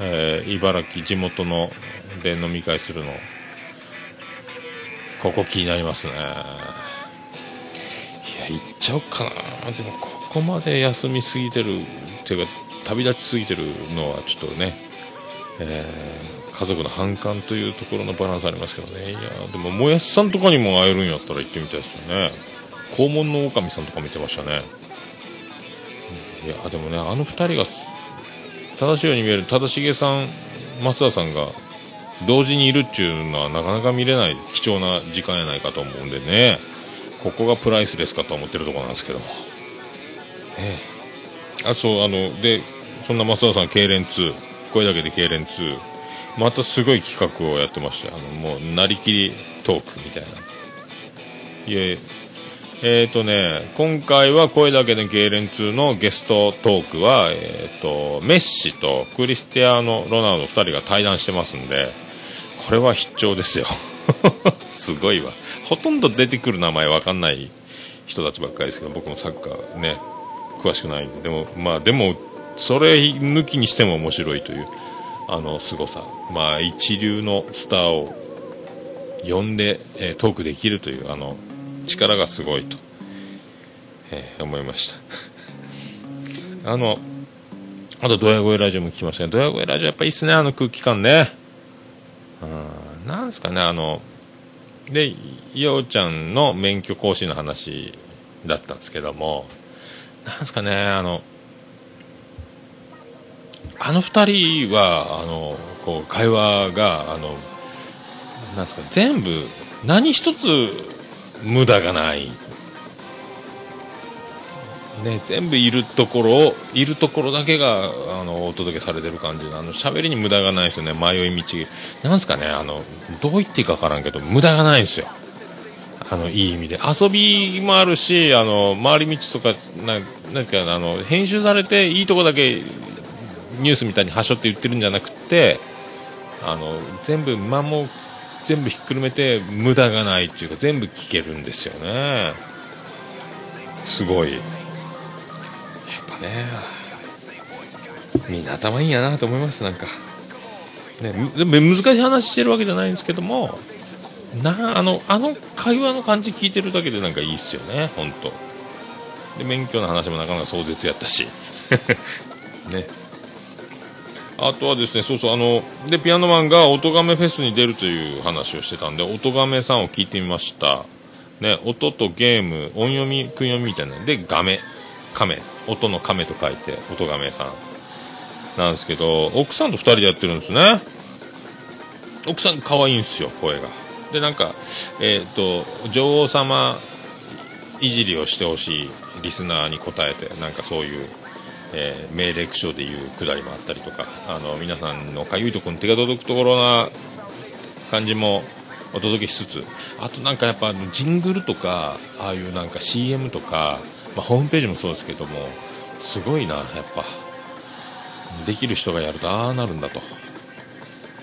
[0.00, 1.70] えー、茨城地元の
[2.22, 3.12] で飲み会するの。
[5.22, 6.12] ここ気になりますね。
[6.12, 6.22] いや
[8.50, 9.24] 行っちゃおうか
[9.64, 9.72] な。
[9.72, 11.84] でもここまで休みすぎてるっ
[12.24, 12.52] ていうか
[12.84, 13.64] 旅立ちすぎてる
[13.94, 14.74] のはちょっとね、
[15.60, 19.10] えー、家族の反感というところのバランスありますけどね。
[19.10, 19.20] いや
[19.52, 22.30] でももやしさんとかにも会えるんやったら行ってみたいですよね。
[22.96, 24.60] 肛門の狼さんとか見てましたね。
[26.44, 27.64] いやでもねあの2人が
[28.78, 30.28] 正しいように見える正成さん
[30.82, 31.46] 増田さんが
[32.26, 36.58] 同時にいるっていうのはなかなか見れない貴重な時間やないかと思うんでね。
[37.22, 39.24] ここがプライスレスかと思ってるとこなんですけども。
[40.58, 40.76] え
[41.64, 41.68] え。
[41.68, 42.62] あそうあので
[43.06, 44.34] そんな増田さん、痙攣2、
[44.72, 45.78] 声だけで痙攣2、
[46.38, 50.28] またすごい企画をやってまして、あの、もう、なりきりトークみたいな。
[50.28, 50.32] い
[51.68, 51.98] え、
[52.82, 61.92] えっ、ー、とね、今回は声だけで痙攣2のゲストトークは、えっ、ー、と、メッシとクリスティアーノ・ロナウド2人が対談してますんで、
[62.66, 63.66] これは必聴ですよ。
[64.68, 65.32] すごいわ。
[65.64, 67.50] ほとんど出てくる名前わかんない
[68.06, 69.96] 人たちばっかりですけど、僕もサッカーね、
[70.62, 72.16] 詳しくないんで、でも、まあ、でも、
[72.56, 74.66] それ抜きにしても面白いという
[75.28, 78.14] あの凄さまあ一流のスターを
[79.26, 81.36] 呼んで、えー、トークできるというあの
[81.84, 82.78] 力がすごいと、
[84.10, 84.96] えー、思いまし
[86.64, 86.98] た あの
[88.00, 91.32] あとドヤ声ラジオも聞きましたねドヤ声ラジオやっぱいいっすねあの空気感ね
[93.04, 93.08] うん。
[93.08, 94.00] なんすかねあの
[94.90, 95.14] で
[95.54, 97.92] ようちゃんの免許更新の話
[98.46, 99.46] だったんですけども
[100.24, 101.22] なんすかねあの
[103.78, 107.36] あの2人はあのこう会話があの
[108.54, 109.44] なんですか全部
[109.84, 110.46] 何一つ
[111.44, 112.28] 無駄がない、
[115.04, 117.90] ね、全部いるところをいるところだけが
[118.20, 120.92] あのお届けされてる感じのあの喋りに無駄がないですよね。
[120.94, 121.66] 迷い道。
[122.08, 122.82] なんすかねあの
[123.20, 125.06] どう言っていいか分からんけど無駄がないですよ。
[126.08, 126.78] あのいい意味で。
[126.78, 129.94] 遊びもあるしあの回り道とかな
[130.32, 132.62] なんかあの編集されていいとこだけ
[133.60, 135.58] ニュースみたいにはしょって言ってるんじゃなくて
[136.44, 137.88] あの全部間も
[138.44, 142.32] 全部ひっくるめて無駄がないっていうか全部聞けるんですよね。
[143.84, 144.38] すごい。
[148.28, 149.86] みんな頭いいんやなと思いますなんか、
[151.02, 151.12] ね、
[151.44, 153.58] 難しい話してるわけじゃないんですけども
[154.42, 158.46] なあのあの会話の感じ聞いてるだけでなんかいいっすよね本当
[159.38, 161.26] で免許の話もなかなか壮絶やったし。
[162.72, 162.86] ね。
[164.38, 170.84] あとはですね、そうそう、あの、で、ピアノマンが音亀フェスに出るという話をしてたんで、音亀さんを聞いてみました。
[171.40, 173.98] ね、音とゲーム、音読み、訓読みみたいな。
[174.04, 174.60] で、ガメ、
[175.16, 177.52] 亀、音の亀と書いて、音亀さん。
[178.58, 180.80] なんですけど、奥さんと二人でやってるんですね。
[182.28, 183.68] 奥さん可愛いんですよ、声が。
[184.12, 184.54] で、なんか、
[185.00, 186.78] えっ、と、女王様
[187.80, 188.90] いじりをしてほしい
[189.22, 191.06] リスナーに答えて、なんかそういう、
[191.72, 196.88] えー命令口調でいうくだりもあったりとかあの皆さんのかゆいところに手が届くところな
[197.90, 198.44] 感じも
[198.94, 199.64] お届けしつつ
[200.00, 203.80] あとなんかやっぱジングルとかああいうなんか CM とか、
[204.16, 205.48] まあ、ホームページもそうですけども
[205.98, 206.64] すごいなやっ
[206.94, 207.04] ぱ。
[208.44, 210.00] できる人がやるとああなるんだと、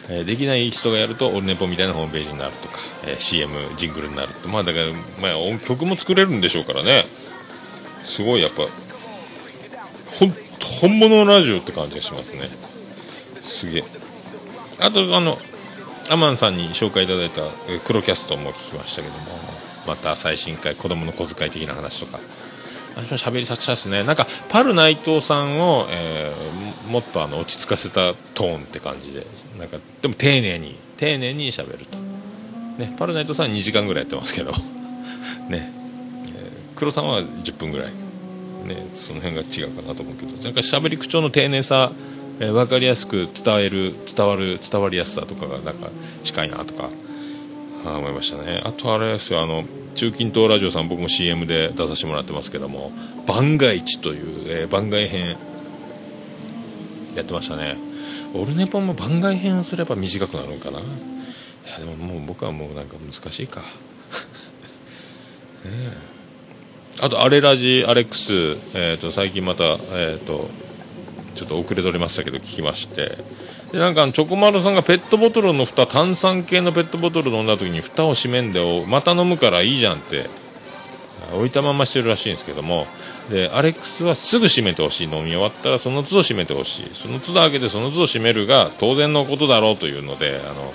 [0.10, 4.50] えーできない人がやるとオルネポみたいなホームページになるとか、えー CM ジングルになると。
[4.50, 4.86] まあだから、
[5.22, 7.06] まあ、音曲も作れるんでしょうからね。
[8.02, 8.64] すごいやっぱ
[10.82, 12.50] 本物のラジオって感じがしますね。
[13.41, 13.84] すげえ。
[14.80, 15.38] あとあの
[16.10, 17.41] アマンさんに紹介いただいた
[17.86, 19.22] 黒キャストも聞きましたけども
[19.88, 22.20] また最新回子供の小遣い的な話とか。
[22.96, 24.04] 私も喋りさせたですね。
[24.04, 29.26] なんかパル内藤さんを、えーもっとあの落ち着かせたトーンって感じで。
[29.58, 31.98] なんかでも丁寧に丁寧に喋ると、
[32.78, 34.52] ね、パル内藤さんは2時間ぐらいやってますけど。
[35.50, 35.72] ね、
[36.28, 37.88] えー黒さんは10分ぐらい。
[37.88, 40.44] ね、その辺が違うかなと思うけど。
[40.44, 41.91] なんか喋り口調の丁寧さ、
[42.39, 45.89] えー分かりやすく伝える伝わる伝わりやすさとかがなんか
[46.22, 46.89] 近いなとか
[47.86, 48.62] 思いましたね。
[48.64, 49.64] あとあれですよあの
[49.94, 52.91] 中近東ラジオさん僕も CM で出させてもらってますけども
[53.28, 55.38] 「番外地」という、えー番外編
[57.16, 57.78] やってましたね。
[58.34, 60.80] オルネポンも番外編をすれば短くなるんかな。
[60.80, 60.84] い
[61.72, 63.62] やでももう僕はもうなんか難しいか。
[63.62, 63.66] ね
[65.66, 66.14] え。
[67.00, 70.50] あと、アレラジ、アレックス、えー、と最近また、えー、と
[71.36, 73.18] ちょっと遅れておりましたけど、聞きまして、
[73.74, 80.30] でなんか、チョコマルさんがペットボトルの蓋、炭酸系のペットボトル飲んだ時に、蓋を閉めんでお、また飲むからいいじゃんって、
[81.34, 82.86] 置いたまましてるらしいんですけども、
[83.32, 90.74] でアレックスはすぐ閉めてほしい、飲み終わったらその都度閉めてほしい、その都度開けて、その都度閉めるが当然のことだろうというので、あの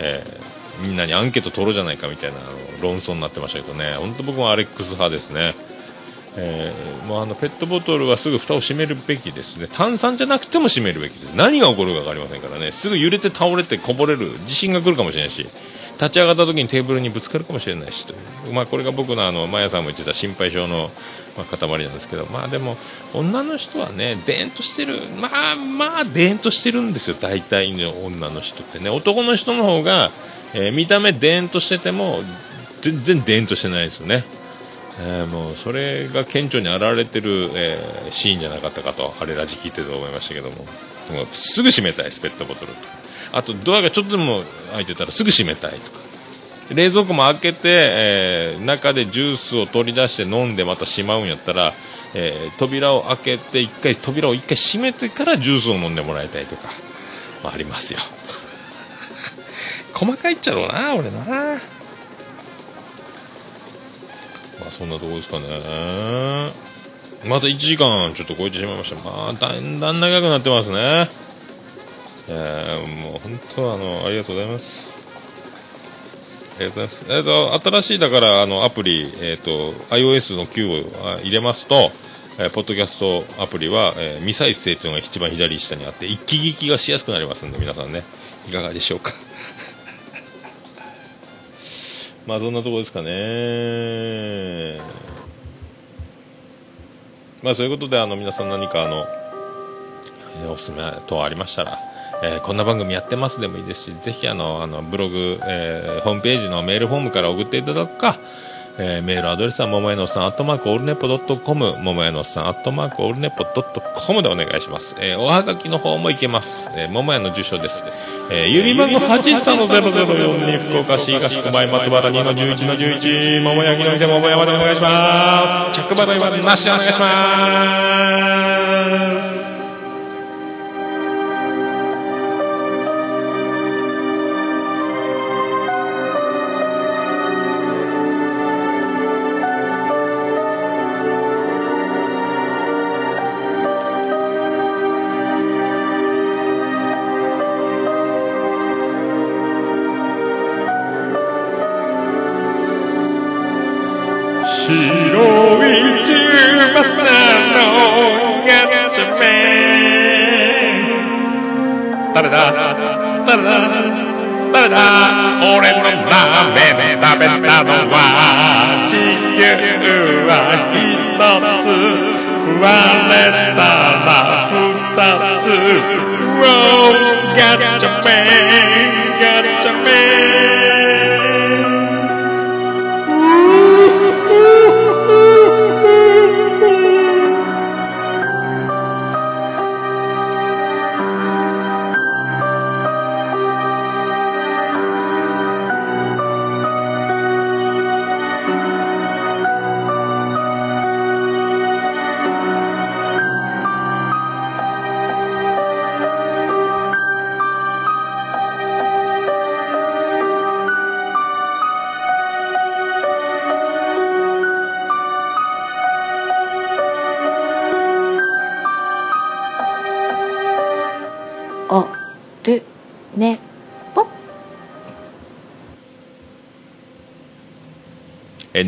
[0.00, 5.54] えーみんなにアンケート取ろうじゃないかみたいなあの論争になってましたけどね、本当僕もアレックス派ですね。
[6.36, 9.66] えーもうあのペットボトルはすぐ蓋を閉めるべきですね。
[9.66, 11.34] 炭酸じゃなくても閉めるべきです。
[11.34, 12.70] 何が起こるか分かりませんからね。
[12.70, 15.44] すぐ揺れて倒れてこぼれる地震が来るかもしれないし
[15.94, 18.16] 立ち上がった時にテーブルにぶつかるかもしれないしとい
[18.50, 20.90] う、まあ、これが僕のあのマヤさんも言ってた心配性の、
[21.36, 22.26] ま、塊なんですけど。
[22.26, 22.76] まあでも
[23.12, 25.00] 女の人はねでーんとしてる。
[25.20, 27.16] まあまあでーんとしてるんですよ。
[27.20, 28.88] 大体の女の人ってね。
[28.88, 30.10] 男の人の方が、
[30.54, 32.20] えー見た目でーんとしてても
[32.82, 34.24] 全然でーんとしてないですよね。
[35.02, 40.66] えーもうそれが顕著に現れてる、えーシーンじゃなかったかとあれラジ聞いてて思いましたけども。
[41.10, 42.88] もうすぐ閉めたいですペットボトルとか。
[43.32, 45.98] あとドアがちょっとでも開いてたらすぐ閉めたいとか。
[46.72, 51.72] 冷蔵庫も開けて、えー中でジュースを取り出して飲んでまたしまうんやったら、
[52.14, 56.68] えー扉を開けて一回扉を一回閉めてからジュースを飲んでもらいたいとか、
[57.42, 57.98] まあ、ありますよ。
[59.94, 61.60] 細かいっちゃろうな俺な。
[64.60, 65.48] まあそんなとこですかね。
[67.26, 68.96] また1時間ちょっと超えてしまいました。
[69.02, 71.08] まあだんだん長くなってますね。
[72.28, 74.94] えー、もう本当あの、ありがとうございます。
[76.56, 77.04] ありがとうございます。
[77.08, 81.90] えっ、と、新しいだからあのアプリ、えっ、と、iOS の Q を入れますと、
[82.38, 88.02] えーポッドキャストアプリは、えー未再生というのが一番左下にあって、一気聞きがしやすくなりますんで、皆さんね、
[88.48, 89.12] いかがでしょうか。
[92.30, 94.78] まあそんなとこですかね。
[97.42, 99.04] まあそういうことであの皆さん何かあの
[100.40, 101.76] えーおすすめ等ありましたら、
[102.22, 108.16] えーこんな番組やってますでもいいですしぜひあのあのブログ、えーホームページのメールフォームから送っていただくか、
[108.78, 117.84] えーメールアドレスはももやのさんアットマークオルネポドットコムももやのさんアットマークオルネポドットコムでお願いします、えーおはがきの方もいけます、えー、ももやの住所です、
[118.30, 125.80] えー、郵便番号83-0042福岡市東区前松原2の11の11桃焼きの店桃山でお願いします。
[125.80, 127.06] 着払いはなしでお願いしま
[129.36, 129.39] す
[159.18, 160.80] man.
[162.14, 162.66] Da da da
[163.26, 163.56] da da
[164.52, 164.84] da da.
[165.42, 168.00] All in da da da da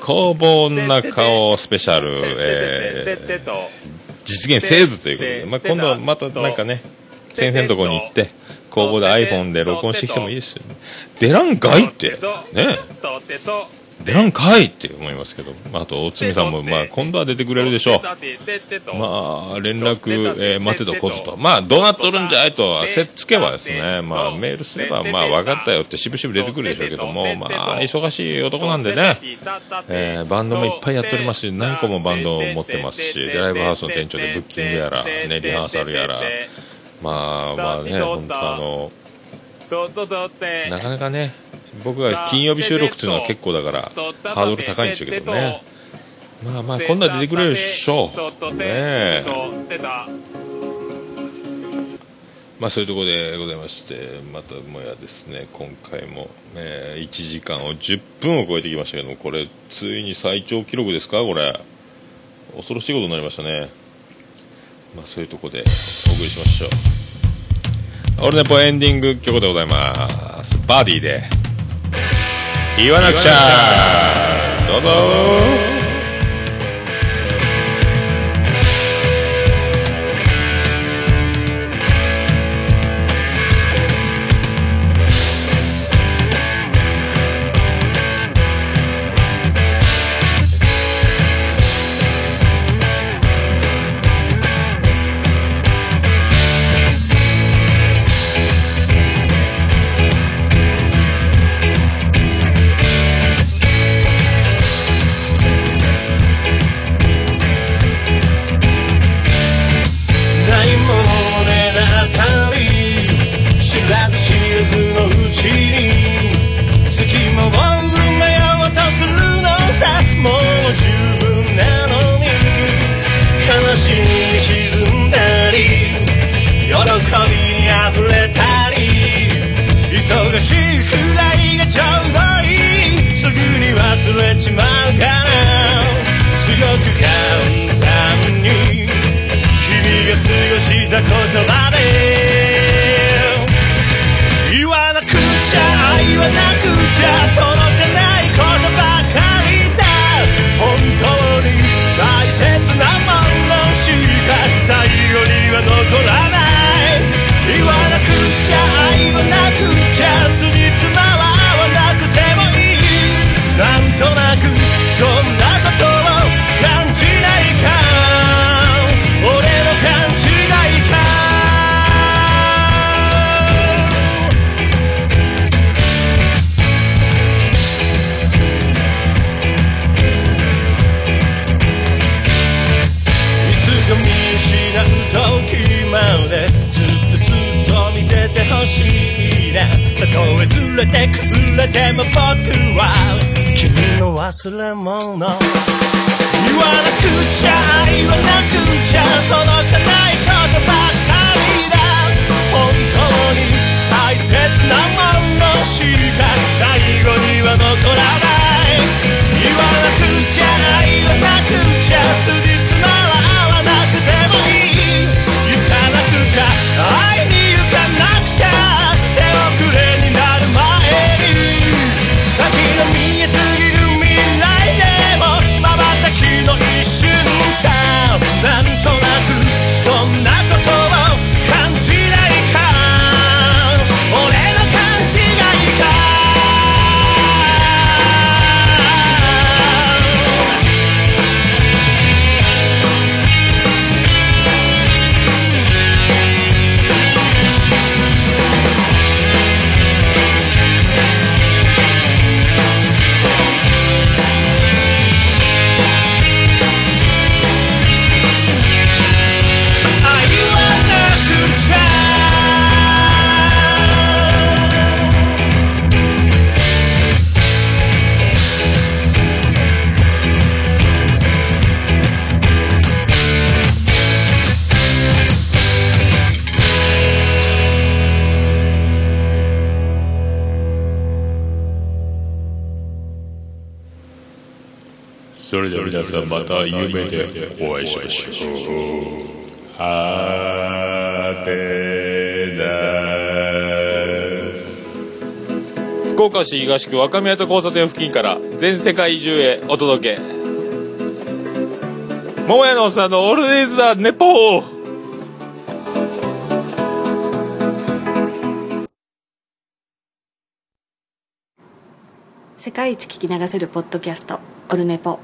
[0.00, 2.08] 工房の中をスペシャル、
[2.38, 3.52] えー、
[4.24, 6.82] 実現せずということで、まあ、今度はまたなんかね
[7.32, 8.28] 先生のところに行って
[8.70, 10.76] 工房で iPhone で録音してきてもいいですよね。
[11.18, 12.10] 出らんかいって。
[12.52, 12.78] ね
[14.08, 15.52] 出らんかいって思いますけど。
[15.74, 18.00] あとおつみさんもまあ今度は出てくれるでしょう。
[18.98, 24.00] まあ連絡、えー待てどこずとまあどうなっとるんじゃいとせっつけばですね。
[24.00, 27.36] まあメールすればまあ分かったよってしぶしぶ出てくるでしょうけども。
[27.36, 29.18] まあ忙しい男なんでね。
[29.90, 36.18] えーバンドもいっぱいやっておりますし何個もバンドを持ってますしでライブハウスの店長でブッキングやら、ね、リハーサルやら。
[37.02, 38.90] まあまあね本当あの
[40.70, 41.32] なかなかね
[41.84, 43.82] 僕が金曜日収録っていうのは結構だから
[44.34, 45.62] ハードル高いんでしょうけどね。
[46.44, 48.10] まあまあ今度は出てくれるでしょ。
[48.14, 49.24] うねえ。
[52.60, 61.22] まあそういうところでございましてまたもやですね今回も、えー1時間を10分を超えてきましたけどもこれついに最長記録ですか？
[61.22, 61.60] これ。
[62.56, 63.68] 恐ろしいことになりましたね。
[64.96, 65.68] まあそういうところでお送
[66.24, 68.26] りしましょう。
[68.26, 70.58] オルネポエンディング曲でございます。
[70.66, 71.47] バーディーで。
[72.76, 74.08] 言わなくちゃ。
[74.66, 75.77] どうぞ
[194.40, 195.67] 君
[285.98, 287.26] 皆さんまた夢で
[287.60, 288.54] お会いしましょう
[289.76, 292.56] はて
[296.04, 300.22] な福岡市東区若宮と交差点付近から全世界中へお届け。
[302.46, 304.78] 桃屋のおっさんのオールディーズ・ザ・ネポー。
[312.58, 314.38] 世界一聞き流せるポッドキャスト
[314.70, 315.18] オルネポ。